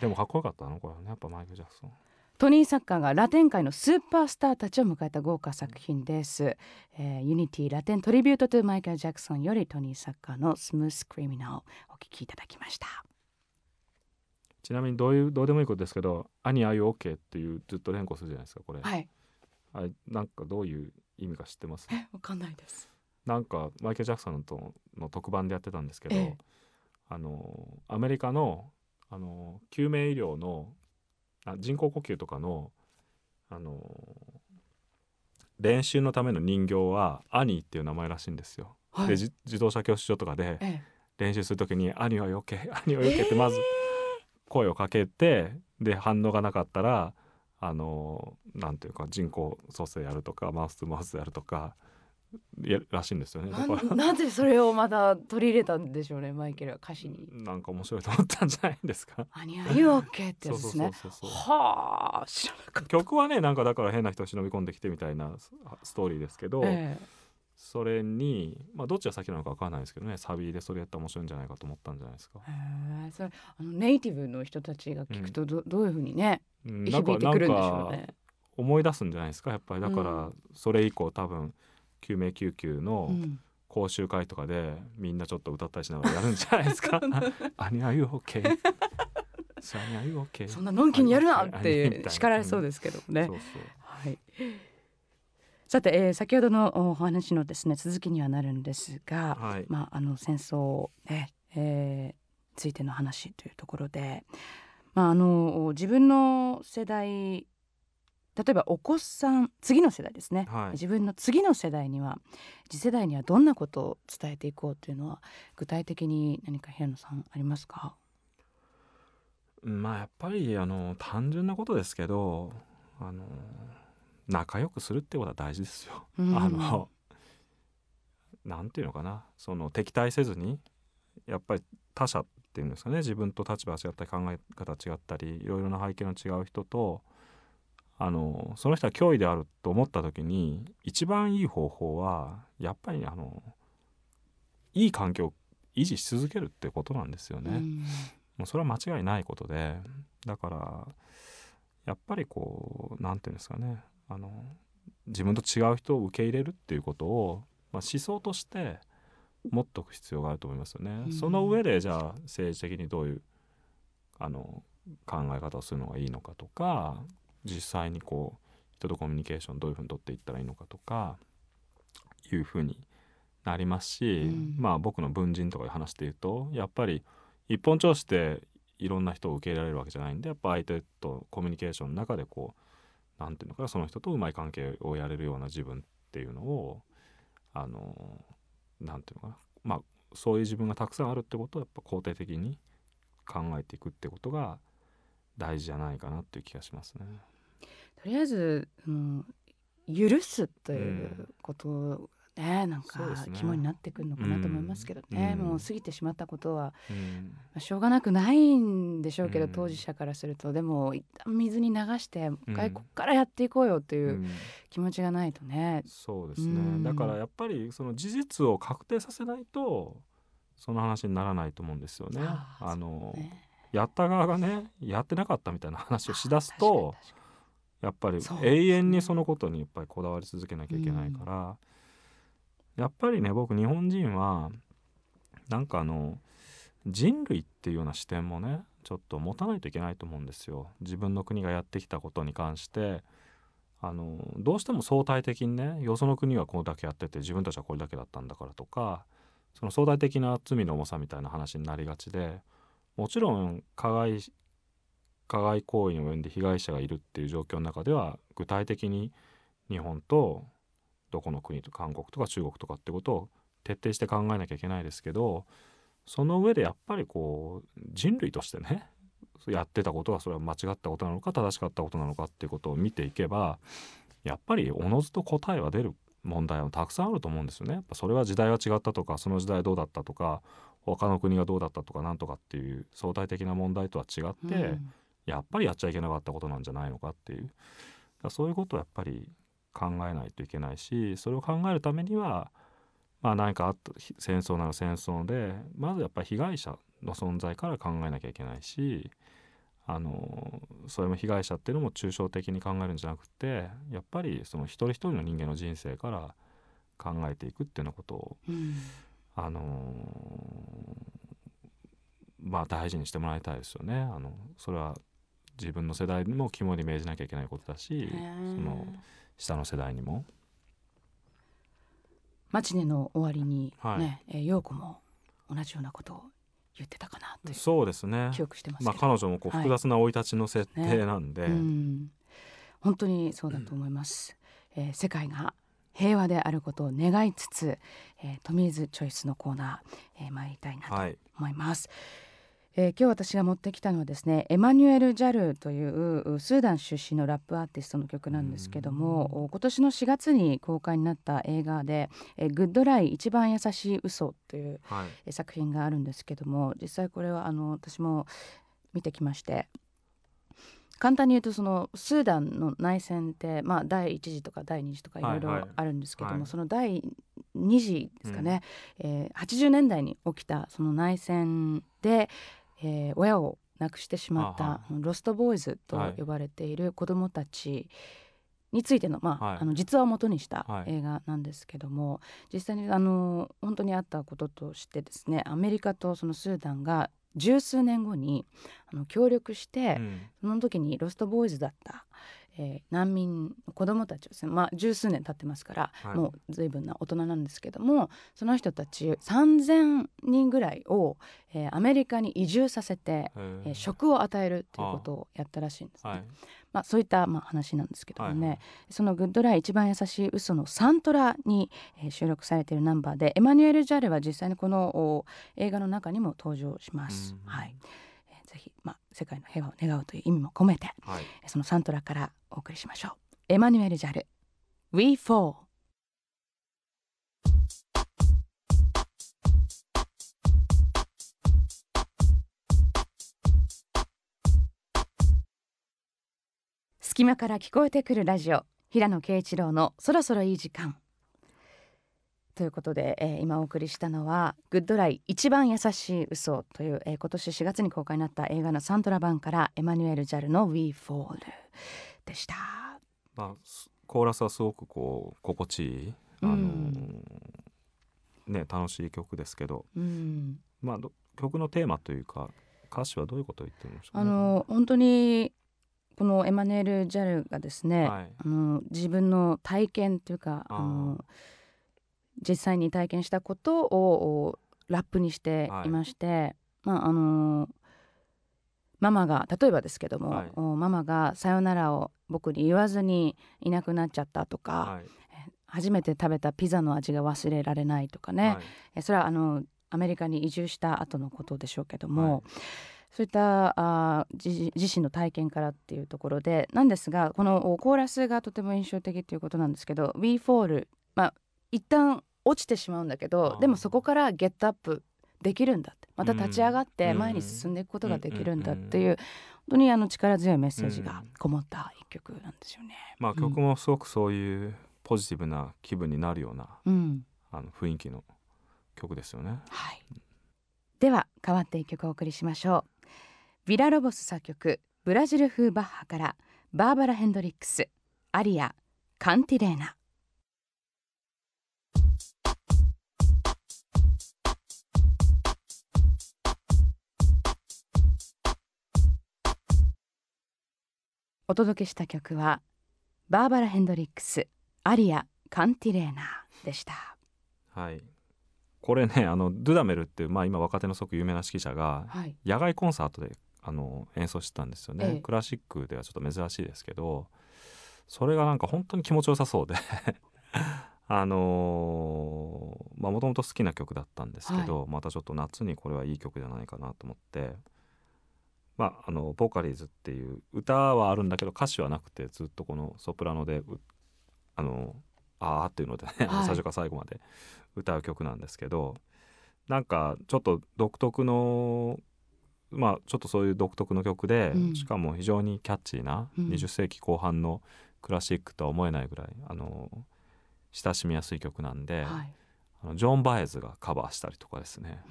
[0.00, 1.92] でもかっこよかったのこれはねやっぱマイケル・ジャクソン。
[2.38, 6.58] トニー・サッカーがラテン界のスーパースターたちを迎えた豪華作品です、
[6.98, 12.86] えー、 Unity Latin Tribute to マイケル・ジャクソンよりトニー・サッカーの Smooth Criminal お聞きいただきました
[14.66, 19.08] ちなみにどういうどうでもいいことですけど「兄ああいう OK」っていうずっと連呼するじゃないですかこれ、はい。
[19.72, 21.86] あれなんかどういう意味か知ってます？
[21.92, 22.90] えわかんないです。
[23.26, 26.38] なんかマイケル・ジャクソンとの特番でやってたんですけど、ええ。
[27.08, 28.72] あのアメリカの
[29.08, 30.74] あの救命医療の
[31.44, 32.72] あ人工呼吸とかの
[33.48, 33.80] あの
[35.60, 38.74] 練習のための人形はアニーっていう名前らしいんですよ。
[38.90, 39.06] はい。
[39.06, 40.82] でじ自動車教習所とかでえ
[41.18, 43.60] 練習する時に「兄はよけ兄はよけ」ってまず
[44.56, 47.12] 声をかけてで反応がなかったら
[47.60, 51.74] あのなんていうか人工蘇生やるとかマウスとマウスやるとか
[52.58, 53.52] ららしいんですよね。
[53.94, 57.28] なぜそれをまた取り入れたんでしょうねマイケルは歌詞に。
[57.32, 59.26] なんか面白いと思ったんじゃないですか。
[59.32, 60.90] 「アニアユオッケー」ってやつですね。
[61.22, 62.88] はあ知らなかった。
[62.88, 66.98] 曲はねなんかだから変な人忍び込んできてみたいなスストーリーですけど、え
[67.56, 72.40] それにまあどっちが先なのか分かんないですけどねサビでそれやったら面白いんじゃないかと思ったんじゃないですか。
[72.46, 78.06] えへえそれあのネイティブの人たちが聞くとど,、どういうふうにねうん響いてくるんでしょうね。
[78.56, 81.52] 思い出すんじゃないですかやっぱりだから、うそれ以降多分
[82.00, 83.38] 救命救急のうん
[83.68, 86.98] 講習会とかでみんなちょっと歌ったりしながらやるんじゃないですか。
[87.58, 88.42] あにあいうオッケ。
[89.60, 93.26] そんなのんきにやるなって叱られそうですけどね。
[93.26, 94.18] そうそうはい。
[95.68, 99.66] さて、えー先ほどのお話のですね続きにはなるんですが、はい。
[99.68, 102.26] まああの戦争ね、えー
[102.58, 104.24] ついての話というところで、
[104.94, 107.46] まああの自分の世代
[108.36, 110.70] 例えばお子さん次の世代ですね、はい。
[110.72, 112.18] 自分の次の世代には
[112.70, 115.20] 次世代にはどんなことを伝えていこうというのは
[115.56, 117.96] 具体的に何か平野さんありますか？
[119.62, 122.52] まあやっぱりあの単純なことですけど
[123.00, 123.24] あの
[124.28, 126.06] 仲良くするってことは大事ですよ。
[126.18, 126.36] うん。
[126.36, 126.88] あの
[128.44, 129.24] なんていうのかな。
[129.36, 130.60] その敵対せずに
[131.26, 131.62] やっぱり
[131.94, 132.98] 他者っていうんですかね。
[132.98, 137.02] 自分と立場が違ったり考え方違ったりいろいろな背景の違う人と
[137.98, 143.42] あのその人は脅威であると思った時に一番いい方法はやっぱりあの
[144.74, 145.32] いい環境を
[145.74, 147.50] 維持し続けるってことなんですよね。
[147.56, 147.84] うん。
[148.38, 149.76] もうそれは間違いないことで。
[150.26, 150.88] だから
[151.86, 154.44] やっぱりこうなんていうんですかねあの
[155.06, 158.78] 自分と違う人を受け入れるっていうことを、まあ、思想として
[159.50, 161.04] 持っとく必要があると思いますよね。
[161.06, 163.22] うんその上でじゃあ政治的にどういう
[164.18, 164.62] あの
[165.04, 167.02] 考え方をするのがいいのかとか
[167.44, 171.18] 実際にこう人とコミュニケーションどういうふうに取っていったらいいのかとか
[172.32, 172.78] いうふうに
[173.44, 177.04] なりますし、うんまあ僕の文人とかで話して言うとやっぱり
[177.48, 178.42] 一本調子で
[178.78, 182.60] いろんな人を受け入れられるわけじゃないんでやっぱ相手とコミュニケーションの中でこう
[183.18, 186.82] なんていうのかなその人とうまい関係をやれるような自分っていうのを
[187.54, 188.20] あの
[188.80, 189.80] なんていうのかなまあ
[190.14, 192.58] そういう自分がたくさんあるってことをやっぱ肯定的に
[193.26, 194.58] 考えていくってことが
[195.36, 197.06] 大事じゃないかなっていう気がしますね。
[198.02, 199.26] とりあえず、うん、
[199.88, 202.98] 許すということね、なんか
[203.32, 205.46] 肝になってくるのかなと思いますけどね、うん。
[205.46, 207.32] もう過ぎてしまったことは、うん。
[207.32, 210.52] まあしょうがなくないんでしょうけど、うん当事者からすると。
[210.52, 212.74] でも一旦水に流してもう一回うん。
[212.74, 214.26] ここからやっていこうよといううん。
[214.70, 216.82] 気持ちがないとね、そうですね、うん。
[216.82, 219.96] だからやっぱりその事実を確定させないと
[220.56, 222.20] その話にならないと思うんですよね。
[222.22, 223.42] あのね。
[223.72, 226.94] やった側がねやってなかったみたいな話をしだすと
[227.82, 231.56] やっぱり永遠にそのことにやっぱりこだわり続けなきゃいけないから、
[232.76, 234.50] やっぱりね僕日本人は
[235.48, 236.18] なんかあの
[236.86, 240.68] 人類っていうような視点もねちょっと持たないといけないと思うんですよ。
[240.80, 243.02] 自分の国がやってきたことに関して
[243.80, 249.04] あのどうしても相対的にねよその国はこれだけやってて自分たちはこれだけだったんだからとか
[249.58, 252.40] その相対的な罪の重さみたいな話になりがちで
[252.96, 254.20] もちろん加害
[255.28, 259.12] 加害行為に及んで被害者がいるっていう状況の中では具体的に
[259.68, 260.44] 日本と
[261.10, 263.28] どこの国と韓国とか中国とかってことを
[263.64, 265.44] 徹底して考えなきゃいけないですけど
[266.06, 268.88] その上でやっぱりこう人類としてね
[269.46, 273.58] やってたことがそれは間違ったことなのか正しかったことなのかっていうことを見ていけば
[274.24, 277.74] やっぱりおのずと答えは出る問題はたくさんあると思うんですよね。
[277.74, 280.42] やっぱそれは時代が違ったとかその時代どうだったとか
[280.80, 284.92] 他の国がどうだったとかなんとかっていう相対的な問題とは違って、うん
[285.26, 287.50] やっぱりやっちゃいけなかったことなんじゃないのかっていう
[288.30, 289.28] そういうことをやっぱり
[289.76, 292.50] 考えないといけないしそれを考えるためには
[293.20, 299.10] まあ何かあったひ戦争なら戦争でまずやっぱり被害者の存在から考えなきゃいけないし
[299.86, 306.34] あのそれも被害者っていうのも抽象的に考えるんじゃなくてやっぱりその一人一人の人間の人生から
[306.98, 308.74] 考えていくっていうようなことをうん
[309.38, 310.06] あの
[312.42, 313.94] まあ大事にしてもらいたいですよね。
[313.94, 314.94] あのそれは
[315.60, 318.16] 自分の世代にも肝に銘じなきゃいけないことだしそ
[318.60, 318.86] の
[319.38, 320.24] 下の世代にも。
[322.50, 323.98] マチネの終わりにはい。
[323.98, 325.00] ね、えー陽子も
[325.50, 326.22] 同じようなことを
[326.76, 328.30] 言ってたかなというそうですね。
[328.34, 329.62] 記憶してますまあ彼女もこうはい。
[329.64, 332.10] 複雑な生い立ちの設定なんで、うん、
[332.80, 334.36] 本当にそうだと思います、
[334.76, 335.54] えー世界が
[335.94, 337.78] 平和であることを願いつつ、
[338.22, 341.16] えー、トミーズチョイスのコーナー、えー、参りたいなとはい。
[341.38, 341.88] 思います、
[342.78, 355.08] えー今日私が持ってきたのはですねエマニュエル・ジャルというスーダン出身のラップアーティストの曲なんですけどもお今年の4月に公開になった映画で「えーグッドライ一番優しい嘘というはい。
[355.26, 358.26] えー作品があるんですけども実際これはあの私も
[358.92, 359.68] 見てきまして
[360.98, 365.40] 簡単に言うとそのスーダンの内戦って、まあ、第1次とか第2次とかいろい。
[365.40, 366.46] ろはいはいあるんですけども、はい。
[366.46, 367.02] その第
[367.54, 368.62] 2次ですかね、
[368.98, 372.30] えー80年代に起きたその内戦で、
[372.82, 376.14] えー親を亡くしてしまったロストボーイズとはい。
[376.16, 377.88] 呼ばれている子どもたち
[378.72, 379.58] についての,、まあはい。
[379.60, 380.94] あの実話を元にしたはい。
[380.94, 382.20] 映画なんですけども、
[382.52, 388.46] 実際にあの本当にあったこととしてですねアメリカとそのスーダンが十数年後に
[388.90, 390.20] あの協力して、うん。
[390.40, 392.06] その時にロストボーイズだった、
[392.58, 396.16] えー難民の子供たちをですねまあ十数年経ってますから、はい。
[396.16, 401.16] もう随分な大人なんですけどもその人たち3,000人ぐらいを、
[401.54, 406.10] えーアメリカに移住させて、へえーー食を与えるっていうことをやったらしいんですね。
[406.10, 406.24] はい。
[406.72, 408.58] まあ、そういったまあ話なんですけどもね、はい
[408.90, 411.70] その「グッドライ一番優しい嘘のサントラに、
[412.02, 415.24] えー収録されているナンバーでエマニュエル・ジャレは実際にこのお
[415.56, 417.34] 映画の中にも登場します。
[417.34, 417.50] うん。
[417.50, 417.74] はい。
[418.30, 421.24] えーぜひ、まあ、世界の平和を願うという意味も込めてはい。
[421.42, 423.12] えーそのサントラからお送りしましょう。
[423.48, 424.26] エマニュエル・ジャル
[424.92, 425.54] We Fall
[437.00, 440.94] 隙間から聞こえてくるラジオ平野啓一郎のそろそろいい時間
[442.56, 451.38] ということで、えー今お送りしたのは「グッドライ一番優しい嘘という、えー今年4月に公開になった映画のサントラ版からエマニュエル・ジャルの「We Fall」
[452.24, 452.54] でした。
[453.36, 457.22] まあすコーラスはすごくこう心地いいあのうん。
[458.46, 459.84] ね楽しい曲ですけど。
[459.94, 462.48] うん、まあど曲のテーマというか
[462.90, 464.30] 歌詞はどういうことを言ってるんでしょうあね。
[464.30, 465.52] の本当に
[466.16, 468.30] このエマニュエル・ジャルがですね、はい。
[468.38, 471.24] あの自分の体験というかあの
[472.46, 475.88] 実際に体験したことをおラップにしてい。
[475.88, 477.68] まして、まああの
[478.98, 480.50] ママが例えばですけども、はい。
[480.56, 485.10] おママが「さよなら」を僕に言わずにいなくなっちゃったとか、はい。
[485.68, 488.58] 初めて食べたピザの味が忘れられないとかね、はい。
[488.96, 492.42] えそれはあのアメリカに移住した後のことでしょうけども、はい。
[493.12, 501.34] そういったあー自自身の体験からっていうところでなんですがこのおコーラスがとても印象的ということなんですけど「We Fall」まあ
[501.72, 505.02] 一旦落ちてしまうんだけどでもそこからゲットアップ
[505.42, 506.06] できるんだって。
[506.16, 512.94] また立ち上がってうん前に進んでいくことができるんだっていう本当にあの力強いメッセージがこもった一曲なんですよね。
[513.18, 513.38] まあうん。
[513.38, 514.74] 曲もすごくそういう
[515.04, 517.26] ポジティブな気分になるようなうん。
[517.50, 518.24] あの雰囲気の
[518.94, 519.60] 曲ですよね。
[519.68, 520.02] はい、
[521.00, 523.06] では変わって一曲お送りしましょう。
[523.66, 526.36] ビラロボス作曲ブラジル風バッハから
[526.72, 527.88] バーバラ・ヘンドリックス
[528.32, 528.74] アリア
[529.18, 529.96] カンティレーナ
[541.48, 542.60] お届けした曲は
[543.30, 544.48] バーバラ・ヘンドリックス
[544.82, 547.16] アリアカンティレーナでした。
[547.70, 548.02] はい。
[548.80, 552.34] これねあのドゥダメルっていう、まあ、今若手のすごく有名な指揮者がはい。
[552.44, 555.20] 野外コンサートであの演奏してたんですよね、ええ。
[555.20, 557.28] クラシックではちょっと珍しいですけど
[558.08, 559.74] それがなんか本当に気持ちよさそうで
[561.08, 567.54] あのーまあもともと好きな曲だったんですけど、またちょっと夏にこれはいい曲じゃないかなと思って
[568.76, 573.80] まああのボーカリーズっていう歌はあるんだけど歌詞はなくてずっとこのソプラノでう
[574.54, 574.96] あの
[575.40, 576.44] 「あー」っていうのでね、はい。
[576.44, 577.20] 最初から最後まで
[577.76, 578.96] 歌う曲なんですけど
[579.68, 581.98] なんかちょっと独特の
[582.70, 584.74] まあちょっとそういう独特の曲で、うん。
[584.74, 586.48] しかも非常にキャッチーなうん。
[586.48, 587.62] 20世紀後半の
[588.02, 589.90] クラシックとは思えないぐらいあの
[590.72, 592.32] 親しみやすい曲なんで、はい。
[592.82, 595.02] あのジョン・バエズがカバーしたりとかですね、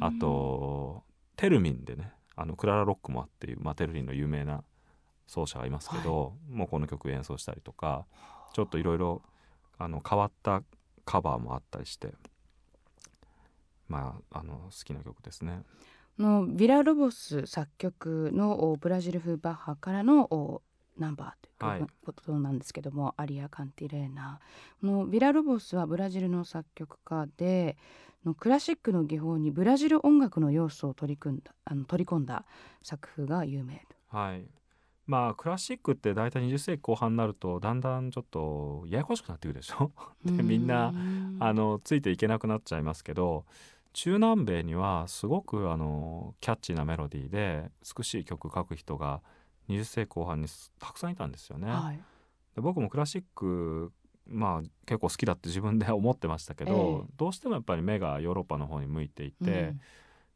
[0.00, 1.02] あと
[1.36, 4.64] テルミンでねあのクララ・ロックモアっていう、まあ、テルミンの有名な
[5.26, 8.06] 奏者がいますけど、もうこの曲演奏したりとか
[8.54, 9.22] ちょっといろいろ
[9.78, 10.62] あの変わった
[11.04, 12.08] カバーもあったりして
[13.88, 15.62] まああの好きな曲ですね。
[16.18, 20.62] のビラロボス作曲のおブラジル風バッハからのお
[20.98, 21.86] ナンバーというはい。
[22.04, 24.40] ことなんですけども、アリア・カンティレーナ
[24.80, 27.76] このビラロボスはブラジルの作曲家で
[28.24, 32.44] のクラシックの技法にブラジル音楽の要素を取り組んだあの取り込んだ
[32.82, 34.44] 作風が有名はい。
[35.06, 39.90] まあクラシックって大体20世紀後半になるとだんだんちょっとややこしくなってくるでしょ？
[40.24, 40.92] でみんな
[41.40, 43.44] あのついていけなくなっちゃいますけど
[43.92, 49.20] 中南米にはすごくあのキャッチーなメロディーで美しい曲書く人が
[49.68, 51.68] 20世紀後半にすたくさんいたんですよね。
[51.70, 52.00] はい。
[52.54, 53.92] で僕もクラシック
[54.30, 57.12] まあ結構好きだって自分で 思ってましたけど、ええ。
[57.16, 59.80] どうしてもやっぱり目がヨーロッパの方に向いていて、うん。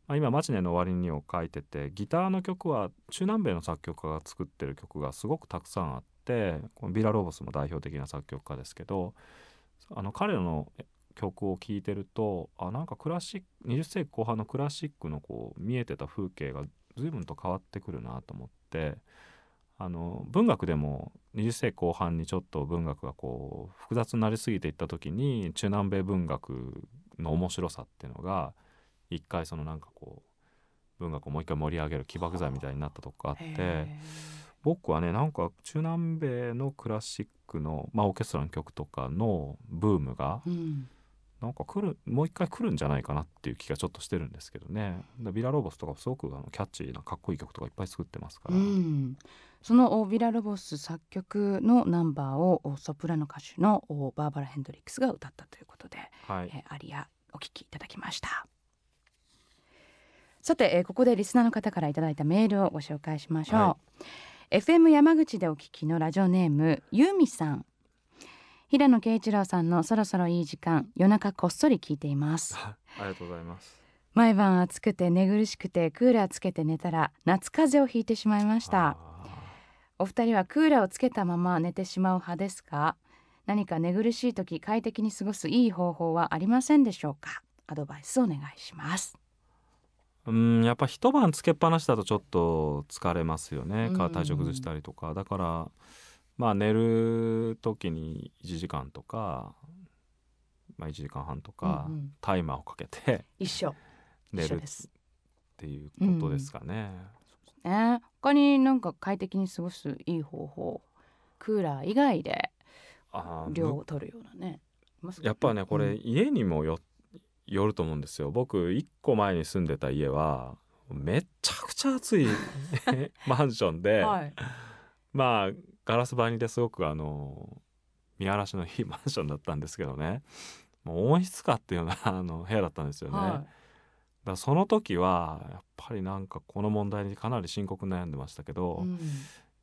[0.06, 9.14] まあ、今「マチネの終わりに」を書いててギターの曲は中南米の作曲家が作ってる曲がすごくたくさんあってこのビラ・ロボスも代表的な作曲家ですけど
[9.90, 10.70] あの彼の
[11.14, 16.64] 曲を聴いてるとあなんかクラシック20世紀後半のクラシックのこう見えてた風景が
[16.96, 18.98] 随分と変わってくるなと思って
[19.84, 26.86] あの文学でも20世紀後半にちょっと文学がこう複雑になりすぎていった時に中南米文学
[27.18, 28.54] の面白さっていうのが
[29.10, 33.98] 一回そのなんかこう文学をもう一回盛り上げる起爆剤みたいになったとこがあってへ
[34.62, 40.88] 僕はねなんか中南米のクラシックの、まあ、オーケストラの曲とかのブームがーうん。
[41.42, 45.02] なんか来るもう一回来るんじゃないかなっていう気がちょっとしてるんですけどね。
[45.18, 49.16] でビラ・ロボスとかすごくあのキャッチーなかっこいい曲とかいっぱい作ってますから、うん、
[49.64, 55.96] そのおビラ・ロボス作曲のナンバーをおソプラノ歌手のおバーバラ・ヘンドリックスが歌ったということで、
[56.28, 56.50] はい。
[56.52, 58.46] えーアリアお聴きいただきました。
[60.42, 63.76] さて、えーここでリスナーの方からいただいたメールをご紹介しましょう、は
[64.50, 67.64] FM 山口でお聞きのラジオネームユーミさん。
[68.68, 72.54] 平野啓一郎さんのそろそろいい時間夜中こっそり聞いています。
[72.58, 73.82] ありがとうございます。
[74.12, 78.88] 毎晩暑くて寝苦しくてクーラーつけて寝たら夏風邪をひいてしまいました。
[78.88, 79.13] あ
[79.98, 82.96] お二人はクーラーをつけたまま寝てしまう派ですか？
[83.46, 87.42] 何か寝苦しい時快適に過ごすいい方法はありませんでしょうか？
[87.66, 89.16] アドバイスお願いします。
[90.26, 93.90] ーうんやっぱ一晩つけっぱなしだとちょっと疲れますよね。
[93.96, 95.14] 体調崩したりとか。
[95.14, 95.70] だから
[96.38, 99.54] まあ寝る時に1時間とか、
[100.76, 102.12] まあ、1時間半とか、うんうん。
[102.20, 103.74] タイマーをかけて一緒。
[104.32, 104.60] 寝るっ
[105.56, 106.90] ていうことですかね。
[107.64, 108.00] ね。
[108.20, 110.82] 他になんか快適に過ごすいい方法。
[111.38, 112.50] クーラー以外で
[113.50, 114.60] 量を取るようなね。
[115.20, 116.00] やっぱねこれうん。
[116.02, 116.78] 家にもよ
[117.46, 118.30] よると思うんですよ。
[118.30, 120.56] 僕1個前に住んでた家は
[120.88, 122.26] めっちゃくちゃ暑い
[123.26, 124.34] マンションで、はい。
[125.12, 125.50] まあ
[125.84, 127.60] ガラス張りですごくあの
[128.18, 130.22] 見晴らしのいいマンションだったんですけどね。
[130.84, 133.44] もう温室かっていうようなあの部屋だったんですよね、だか
[134.24, 138.98] はらその時はやっぱりなんかこの問題にかなり深刻に悩んでましたけど、い、うん。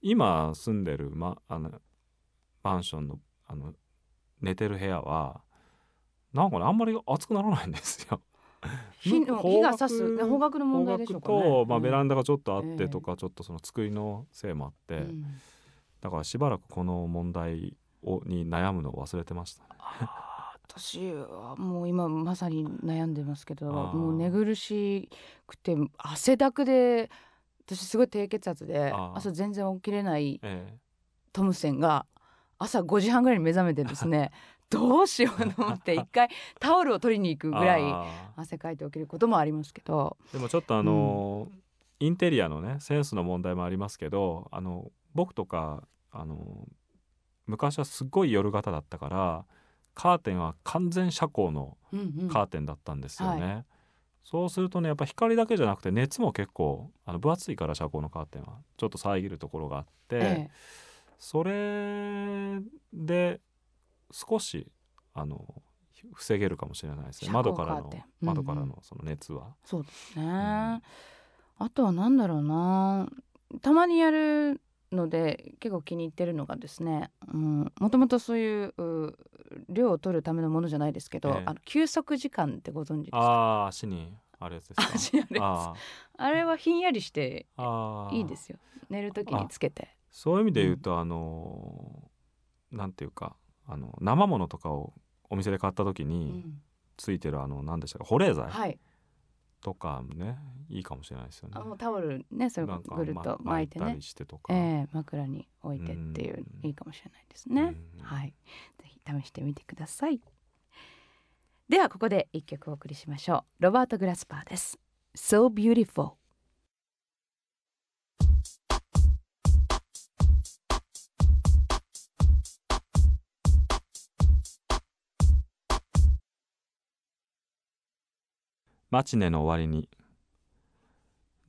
[0.01, 1.71] 今住んでる、ま、あの
[2.63, 3.73] マンションのあの
[4.41, 5.41] 寝てる部屋は
[6.33, 8.21] なんかねあんまり暑くならないんですよ。
[9.01, 9.25] 火
[9.61, 11.41] が差すね方角の問題でしょうかね。
[11.41, 11.83] と、まあ、うん。
[11.83, 15.25] ベランダがちょっとあっええてとか、ちょっとその作りのせいもあって、うん。
[15.99, 19.69] だからしばらくこの問題をに悩むのを忘れてましたね。
[20.77, 25.09] 私はもう今まさに悩んでますけどもう寝苦し
[25.45, 27.09] くて汗だくで
[27.65, 30.67] 私すごい低血圧で朝全然起きれないえ
[31.33, 32.05] トムセンが
[32.57, 34.31] 朝5時半ぐらいに目覚めてですね
[34.69, 36.29] どうしようと思って一回
[36.59, 40.15] タオルを取りに行くえぐらいあ汗かいて起きることもありますけど。
[40.29, 41.61] ーでもちょっとあのー
[42.01, 46.67] インテリアのねセンスの問題もありますけどあの僕とかあの
[47.45, 49.45] 昔はすっごい夜型だったから
[49.93, 52.29] カーテンは完全遮光のうんうん。
[52.29, 53.65] カーテンだったんですよね、は
[54.23, 60.49] そうするとねやっぱ光だけじゃなくて熱も結構あの分厚いから遮光のカーテンはちょっと遮るところがあって、え
[61.19, 62.59] それ
[62.93, 63.41] で
[64.11, 64.67] 少し
[65.13, 65.61] あの
[66.13, 67.27] 防げるかもしれないですね。
[67.27, 68.03] 遮窓からのうんうん。
[68.21, 70.27] 窓からのその熱は、そうですね、ん。
[70.29, 70.81] あ
[71.73, 73.09] とは何だろうな。
[73.61, 74.61] たまにやる
[74.91, 79.17] ので結構気に入ってるのがですねうんもともとそういうう
[79.69, 81.43] 量を取るためのものじゃないですけど、ええ。
[81.45, 83.17] あの休息時間ってご存知ですか？
[83.19, 85.73] ああ足にあるやつですか？
[86.17, 87.47] あれはひんやりして
[88.11, 88.57] いいですよ。
[88.89, 89.95] 寝る時につけて。
[90.09, 93.35] そういう意味で言うと、あのーなんていうか
[93.67, 94.93] あの生ものとかを
[95.29, 96.61] お店で買った時うにん。
[96.97, 98.45] ついてるあの何でしたか保冷剤？
[98.49, 98.79] はい
[99.61, 100.37] とかね
[100.69, 101.55] いいかもしれないですよね。
[101.57, 103.97] あもうタオルねそれぐるっとま巻いてね。
[104.49, 106.67] ええ枕に置いてっていううん。
[106.67, 107.75] いいかもしれないですね。
[107.99, 108.03] うん。
[108.03, 108.33] はい。
[108.79, 110.21] ぜひ試してみてください。
[111.69, 113.63] ではここで一曲お送りしましょう。
[113.63, 114.79] ロバート・グラスパーです。
[115.15, 116.20] So beautiful
[128.91, 129.87] マチネの終わりに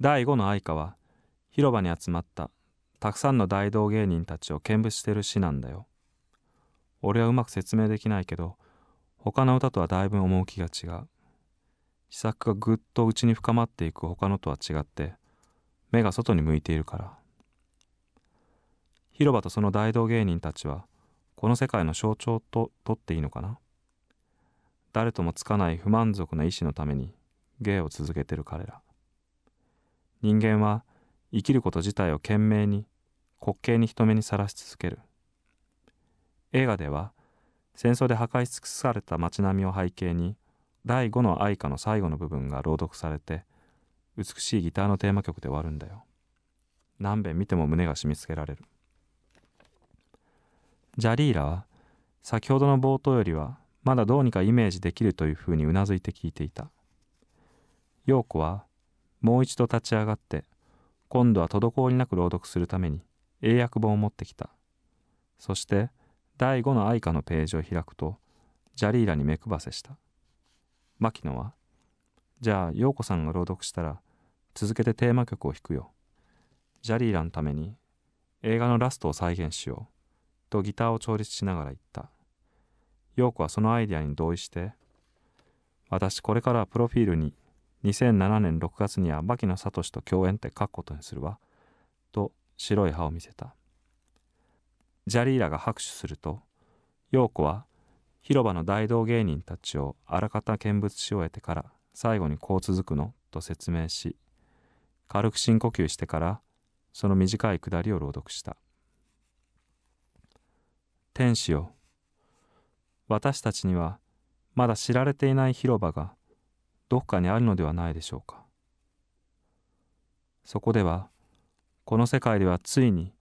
[0.01, 0.95] 第5の愛歌は
[1.51, 2.53] 広場に集まった
[3.01, 5.89] たくさんの大道芸人たちを見物してる詩なんだよ。
[7.01, 8.55] 俺はうまく説明できないけど
[9.17, 11.09] 他の歌とはだいぶ趣が違う。
[12.11, 15.15] 試作がぐっと内に深まっていく他のとは違って
[15.91, 17.13] 目が外に向いているから。
[19.11, 20.85] 広場とその大道芸人たちは
[21.35, 23.59] この世界の象徴と取っていいのかな
[24.93, 27.13] 誰ともつかない不満足な意志のために
[27.63, 28.81] 芸を続けてる彼ら。
[30.21, 30.85] 人間は
[31.33, 32.87] 生きること自体を懸命に
[33.41, 35.01] 滑稽に人目にさらし続ける。
[36.53, 37.13] 映画では
[37.75, 40.37] 戦争で破壊し尽くされた街並みを背景に
[40.85, 43.45] 第5の愛歌の最後の部分が朗読されて
[44.17, 46.05] 美しいギターのテーマ曲で終わるんだよ。
[46.99, 48.65] 何遍見ても胸が締め付けられる。
[50.99, 51.67] ジャリーラは
[52.23, 56.71] 先ほどの冒頭よりはまだどうにかイメージできるというふうにうなずいて聞いていた。
[58.05, 58.65] 陽子は
[59.21, 60.45] もう一度立ち上がって
[61.09, 63.01] 今度は滞りなく朗読するために
[63.43, 64.51] 英訳本を持ってきた。
[65.39, 65.91] そして
[66.39, 68.17] 第5の愛歌のページを開くと
[68.75, 69.97] ジャリーラに目配せした。
[70.99, 71.55] 牧野は
[72.41, 74.01] じゃあ陽子さんが朗読したら
[74.55, 75.93] 続けてテーマ曲を弾くよ。
[76.81, 77.77] ジャリーラのために
[78.43, 79.93] 映画のラストを再現しよう。
[80.51, 82.11] とギターを調律しながら言った。
[83.15, 84.73] 陽子はそのアイデアに同意して
[85.91, 87.35] 私これからはプロフィールに
[87.85, 91.39] 2007年6月には牧野聡と共演って書くことにするわ。
[92.13, 93.55] と白い歯を見せた。
[95.07, 96.41] ジャリーラが拍手すると
[97.11, 97.67] 陽子は
[98.21, 104.17] 広場の大道芸人たちをあらかた見物し終えてから最後にこう続くのと説明し
[105.09, 106.41] 軽く深呼吸してから
[106.93, 108.57] その短いくだりを朗読した。
[111.15, 111.73] 天使よ。
[113.09, 113.99] 私たちには
[114.55, 116.15] まだ知られていない広場が
[116.93, 118.45] どこかにあるのではないでしょうか。
[120.45, 121.09] そこでは
[121.87, 123.15] この世界ではついに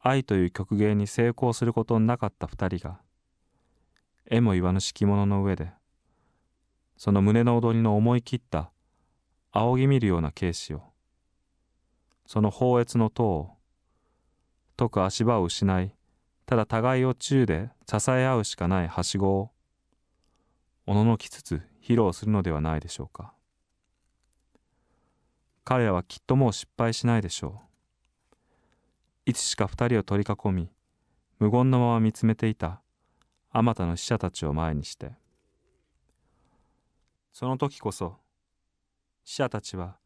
[0.00, 2.98] 愛という曲芸に成功することのなかった二人が
[4.28, 5.70] 絵も言わぬ敷物の上で
[6.96, 8.72] その胸の踊りの思い切った
[9.52, 10.82] 仰ぎ見るような軽視を
[12.26, 13.50] その放越の塔を
[14.76, 15.94] 解く足場を失い
[16.44, 19.50] ただ互いを宙で支え合うしかないはしごを
[20.88, 23.32] おののきつつ披露するのではないでしょうか。
[25.62, 27.62] 彼らはきっともう失敗しないでしょ
[29.26, 29.30] う。
[29.30, 30.68] いつしか二人を取り囲み
[31.38, 32.82] 無言のまま見つめていた
[33.52, 35.12] あまたの死者たちを前にして。
[37.32, 38.16] その時こそ
[39.22, 39.96] 死者たちは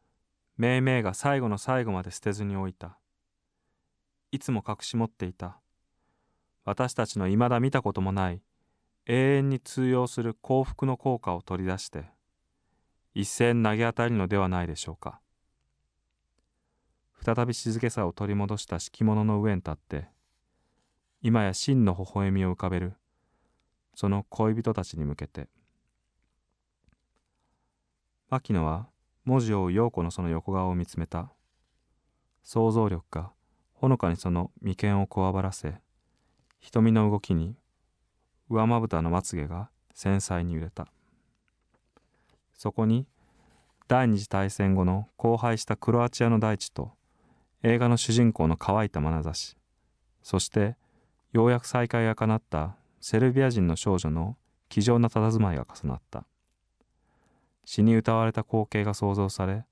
[0.59, 2.99] めいめいが最後の最後まで捨てずに置いた。
[4.33, 5.63] いつも隠し持っていた。
[6.67, 8.43] 私たちの未だ見たこともない
[9.07, 12.05] 永遠に通用する幸福の効果を取り出して
[13.15, 15.21] 一斉に投げ当たるのではないでしょうか。
[17.23, 20.09] 再び静けさを取り戻した敷物の上に立って
[21.21, 22.95] 今や真の微笑みを浮かべる
[23.95, 25.49] その恋人たちに向けて。
[28.31, 28.89] 牧野は
[29.25, 31.33] 文字を追う陽子のその横顔を見つめた。
[32.43, 33.33] 想像力が
[33.75, 35.75] ほのかにその眉間をこわばらせ
[36.59, 37.57] 瞳の動きに
[38.51, 40.89] 上まぶたのまつげが繊細に揺れた。
[42.53, 43.07] そこに
[43.89, 46.93] 第二次大戦後の荒廃したクロアチアの大地と
[47.63, 49.57] 映画の主人公の乾いた眼差し
[50.23, 50.77] そして
[51.33, 54.37] ようやく再会が叶ったセルビア人の少女の
[54.69, 56.25] 気丈な佇まいが重なった。
[57.65, 59.65] 詩に歌われた光景が想像され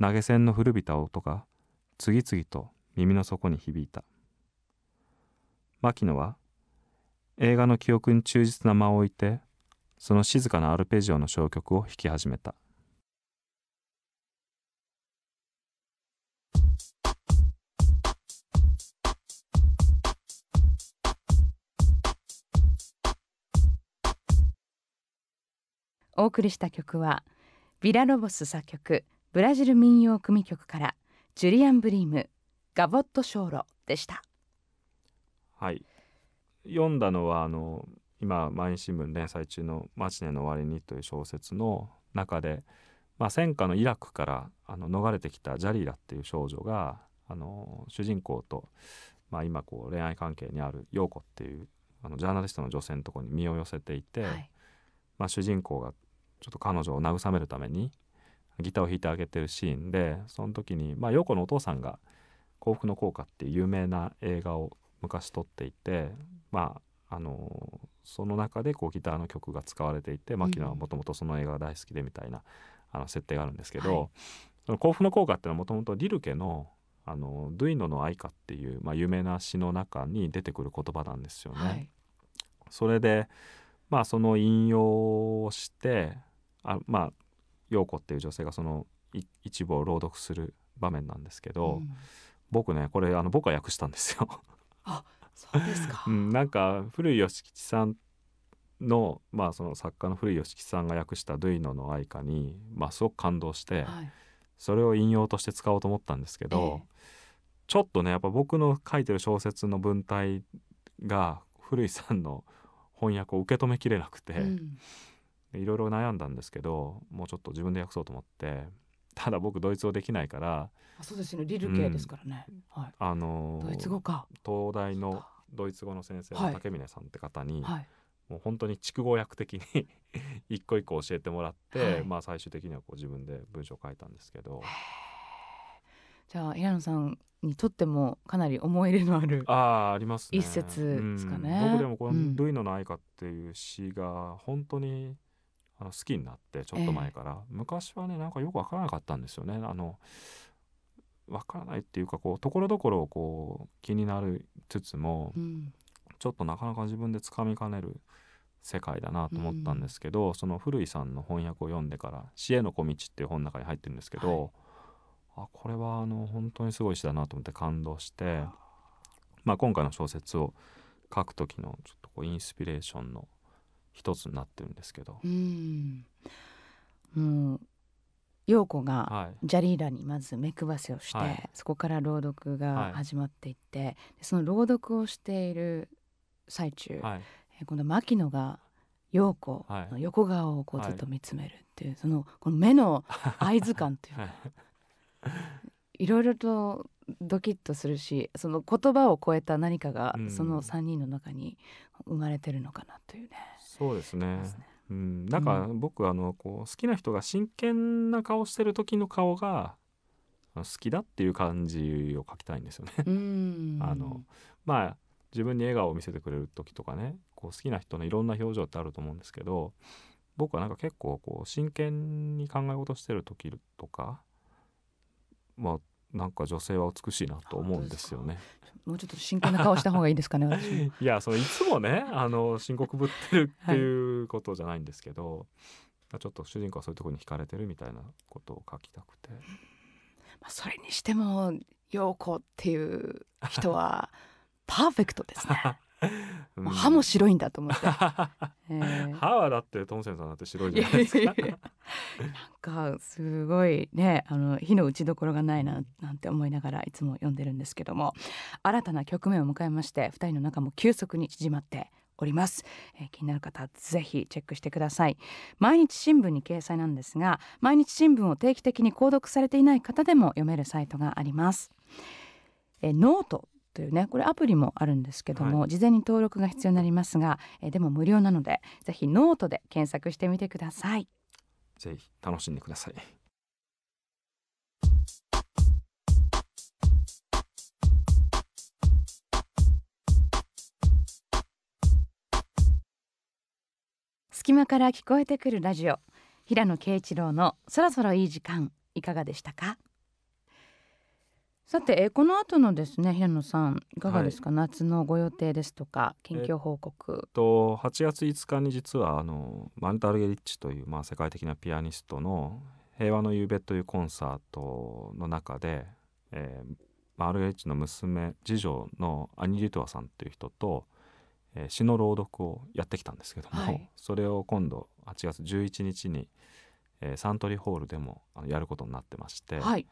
[0.00, 1.44] 投げ銭の古びた音が
[1.98, 4.04] 次々と耳の底に響いた。
[5.82, 6.36] 牧野は
[7.40, 9.40] 映画の記憶に忠実な間を置いて
[9.96, 12.54] その静かなアルペジオの小曲を弾き始めた。
[26.16, 27.22] お送りした曲は
[27.80, 30.94] ビラロボス作曲ブラジル民謡組曲から
[31.36, 32.28] ジュリアン・ブリーム
[32.74, 34.22] ガボット・ショーロでした。
[35.56, 35.84] はい
[36.68, 37.88] 読んだのはあの
[38.20, 42.62] 今毎日新聞連載中の「マチネの終わりに」という小説の中で、
[43.18, 48.68] まあ、戦火のイラクからあの逃れてきたジャリーラっていう少女があの主人公と、
[49.30, 51.68] まあ、今こう恋愛関係にある陽子っていう
[52.02, 54.50] あのジャーナリストの女性のところに身を寄せていて、はい。
[55.18, 55.92] まあ、主人公が
[56.40, 57.90] ちょっと彼女を慰めるために
[58.60, 61.98] ギターを弾いてあげてるシーンでその時に、まあ、陽子のお父さんが
[62.58, 66.12] 「幸福の効果」っていう有名な映画を昔撮っていて
[66.50, 72.42] まああのその中でこうギターの曲が使われていて牧野はもともとその映画が大好きでみたいな
[72.92, 74.08] あの設定があるんですけど、はい
[74.66, 76.68] その幸福の効果っていうのはもともとリルケの
[77.06, 81.58] 「あのドゥイノの愛歌」っていう、まあ、有名な詩の中に出てくる言葉なんですよね。
[81.58, 81.88] はい
[82.68, 83.30] それで
[83.88, 86.18] まあその引用をして
[86.62, 87.12] あまあ
[87.70, 91.96] 陽子っていう女性がそのい一部を朗読する場面なんですけど、うん
[92.50, 94.42] 僕ねこれあの僕は訳したんですよ。
[95.38, 97.96] そうですか、うん、なんか古い吉吉さん
[98.80, 104.12] の,、まあその作家の古い吉吉さんが訳した「ドゥイノの愛歌に」まあ、すごく感動して、はい。
[104.56, 106.88] それを引用として使おうと思ったんですけど、ええ。
[107.68, 110.42] ちょっとねやっぱ僕の書いてる小説の文体
[111.06, 112.44] が古井さんの
[112.96, 114.78] 翻訳を受け止めきれなくて、うん。
[115.54, 118.64] いろいろ悩んだんですけどもうちょっと自分で訳そうと思って
[119.18, 121.46] ただ僕ドイツ語できないからあそうですよね。
[121.46, 122.94] リル系ですからね、はい。
[122.98, 124.26] あのドイツ語か。
[124.44, 126.46] 東大のドイツ語の先生はい。
[126.48, 127.86] の竹峰さんって方に、はい。
[128.28, 129.88] もう本当に筑語訳的に
[130.48, 132.04] 一個一個教えてもらって、はい。
[132.04, 134.60] まあ最終的にはこう自分で文章を書いたんですけど。
[136.28, 140.38] じゃあ平野さんにとってもかなり思い入れのあるああありますね。
[140.38, 141.60] 一節ですかね。
[141.64, 141.72] うん。
[141.72, 145.16] 僕でもこのうん「ルイノの愛歌」っていう詩が本当に
[145.78, 149.54] あの好きになってちょっと前から、昔はねなんかよくわからなかったんですよね。
[149.62, 149.98] あの
[151.28, 155.72] わからないっていうかこうところどころこう気になるつつもうん。
[156.18, 158.00] ちょっとなかなか自分でつかみかねる
[158.62, 164.52] 世界だなと思ったんですけど、その古井さんの翻訳を読んでから「死への小道」っていう本の中に入ってるんですけど、
[165.36, 168.44] あこれはあの本当にすごい詩だなと思って感動して、
[169.44, 170.52] まあ、今回の小説を
[171.14, 173.28] 書く時のちょっとこうインスピレーションの
[173.92, 176.04] 一つになってるんですけど、うん。
[177.14, 177.60] もう
[178.46, 179.46] 陽子がはい。
[179.46, 181.50] ジャリーラにまず目配せをして、はい。
[181.54, 182.58] そこから朗読はい。
[182.58, 185.88] が始まっていって、でその朗読をしている
[186.48, 187.20] 最中、はい。
[187.60, 188.58] え今度牧野が
[189.12, 189.92] 陽子はい。
[189.92, 190.90] の横顔をこうはい。
[190.90, 193.04] ずっと見つめるっていう、そのこの目の
[193.38, 194.32] 合図感っていうかはい。
[196.04, 196.88] いろいろと
[197.20, 200.30] ドキッとするしその言葉を超えた何かがうん。
[200.30, 201.58] その3人の中に
[202.06, 203.36] 生まれてるのかなというね。
[203.78, 204.38] そうですね。
[204.38, 204.66] ですね。
[204.90, 209.76] うん、なんか僕あのこう好きな人が真剣な顔してる時の顔が
[210.54, 212.92] 好きだっていう感じを書きたいんですよね。
[213.06, 213.78] うん。
[213.84, 214.24] あの
[214.64, 214.96] まあ
[215.32, 219.72] 自分に笑顔を見せてくれる時とかねこう好きな人のいろんな表情ってあると思うんですけど
[220.36, 224.22] 僕はなんか結構こう真剣に考え事してる時とか
[225.56, 225.80] まあ
[226.12, 228.38] なんか女性は美しいなと思うんですよね。
[228.86, 235.46] もうちょっと真剣な顔した方がいいですかね私も いやそのいつもねあの深刻ぶってるっていうことじゃないんですけど、
[236.18, 239.30] ちょっと主人公はそういうところに惹かれてるみたいなことを書きたくて。
[240.40, 241.52] まあそれにしても
[241.90, 244.10] 陽子っていう人は
[244.66, 245.78] パーフェクトですね。
[246.56, 246.64] うん。
[246.64, 247.86] 歯も白いんだと思って。
[248.70, 249.12] えー。
[249.14, 251.34] 歯はだってトンセンさんだって白いいじゃないですか。
[251.34, 258.12] なんかすごいねあの火の打ちどころがないななんて思いながらいつも読んでるんですけども。
[258.62, 262.64] 新たな局面を迎えまして2人の仲も急速に縮まっております、
[263.00, 265.16] えー気になる方はぜひチェックしてください。
[265.58, 271.70] 毎日新聞に掲載なんですが毎日新聞を定期的に購読されていない方でも読めるサイトがあります。
[272.82, 281.06] えーノートというねこれアプリもあるんですけども、事前に登録が必要になりますが、えーでも無料なのでぜひノートで検索してみてください。
[281.78, 282.94] ぜひ楽しんでください。
[294.32, 296.00] 隙間から聞こえてくるラジオ
[296.46, 299.78] 平野啓一郎のそろそろいい時間いかがでしたか？
[301.70, 307.28] さてえーこの後のですね平野さんいかがですか、夏のご予定ですとか近況報告。
[307.34, 312.62] と8月5日に実はあのマルタ・アルゲリッチという、まあ、世界的なピアニストの
[312.96, 315.86] 「平和の夕べ」というコンサートの中で、
[316.32, 316.74] えー
[317.18, 320.86] まあアルゲリッチの娘次女のアニ・リトワさんという人と、
[321.54, 323.90] えー詩の朗読をやってきたんですけども、はい。
[323.94, 326.30] それを今度8月11日に、
[327.02, 329.86] えーサントリーホールでもあのやることになってまして、はい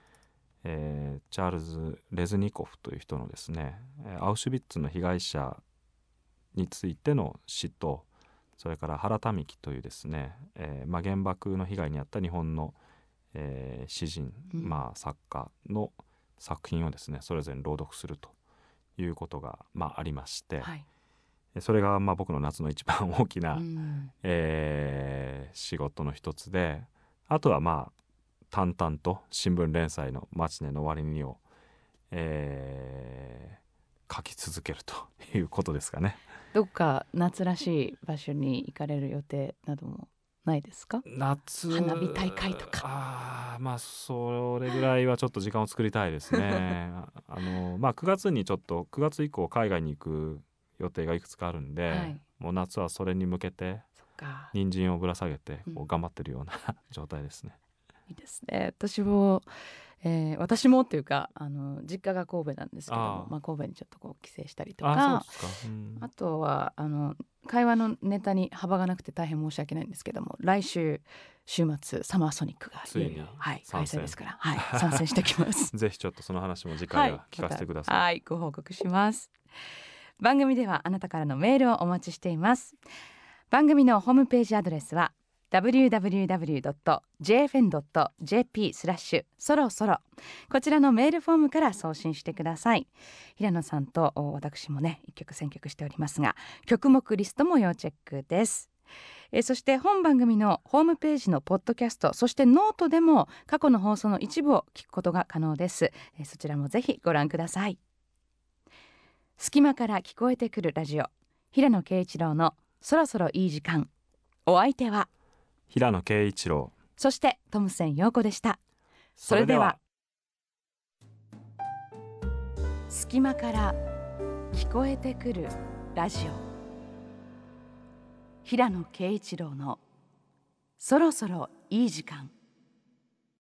[0.69, 5.57] えーチャールズ・レズニコフという人のですねえーアウシュビッツの被害者
[6.57, 8.05] についての詩と
[8.57, 12.75] それから原民喜というですね、えーまあ、原爆の被害に遭った日本の、
[13.35, 14.69] えー詩人、うん。
[14.69, 15.93] まあ、作家の
[16.39, 18.31] 作品をですねそれぞれに朗読すると
[18.99, 20.85] いうことが、まあ、ありまして、はい。
[21.55, 24.11] えそれがまあ僕の夏の一番大きな、うん。
[24.23, 26.83] えー仕事の一つで
[27.29, 28.03] あとはまあ
[28.51, 31.39] 淡々と新聞連載の「マチネの終わりに」を、
[32.11, 33.67] えー
[34.09, 34.95] 書き続けると
[35.35, 36.17] いうことですかね。
[36.53, 40.09] どっか夏らしい場所に行かれる予定なども
[40.45, 41.03] ないですか？
[41.05, 46.93] 夏花火大会とかあーまあそれぐらいはちょっと時間を作りたいですね。
[47.29, 50.41] あのまあ9月にちょっと9月以降海外に行く
[50.79, 53.81] 予定がいくつかあるんで、はいもう夏はそれに向けて
[54.53, 56.53] 人参をぶら下げてこううん頑張ってるような
[56.91, 57.57] 状態ですね。
[58.09, 59.43] いいですね私も、
[60.05, 65.25] えー私もっていうかあの実家が神戸なんですけどまあ、神戸にちょっとこう帰省したりとあか
[66.01, 71.01] あとはあの会話のネタに幅がなくて大変申し訳ないんですけども来週
[71.47, 75.75] 週末サマーソニックがついによよはい、開催ですから、はい、参戦してきます。
[75.79, 77.95] ぜひちょっとその話も次はい回は聞かせてください。
[77.95, 79.31] またはい、ご報告します。
[80.21, 82.75] 番組ではあなたからのメールをお待ちしています。
[83.49, 85.13] 番組のホームページアドレスは
[85.57, 86.75] www.jfn.jp
[88.75, 89.25] スラッシュ。
[89.39, 89.97] そろそろ。
[90.51, 92.87] こちらのメールフォームから送信してください。
[93.37, 96.37] 平野さんと私もね一曲選曲しておりますが
[96.67, 98.71] 曲目リストも要チェックです。
[99.33, 105.91] えそして本番組のホームページのポッドキャストそしてノートでも過去の放送の一部を聞くことが可能です。
[106.21, 107.79] えそちらもぜひご覧ください。
[109.39, 111.07] 隙間から聞こえてくるラジオ
[111.51, 113.89] 平野啓一郎のそろそろいい時間。
[114.45, 115.09] お相手は
[115.69, 116.73] 平野啓一郎。
[116.97, 118.59] そしてトムセン陽子でした。
[119.15, 119.79] それでは。
[122.89, 123.75] 隙間から
[124.53, 125.49] 聞こえてくる
[125.95, 126.31] ラジオ。
[128.43, 129.79] 平野啓一郎の
[130.79, 132.31] そろそろいい時間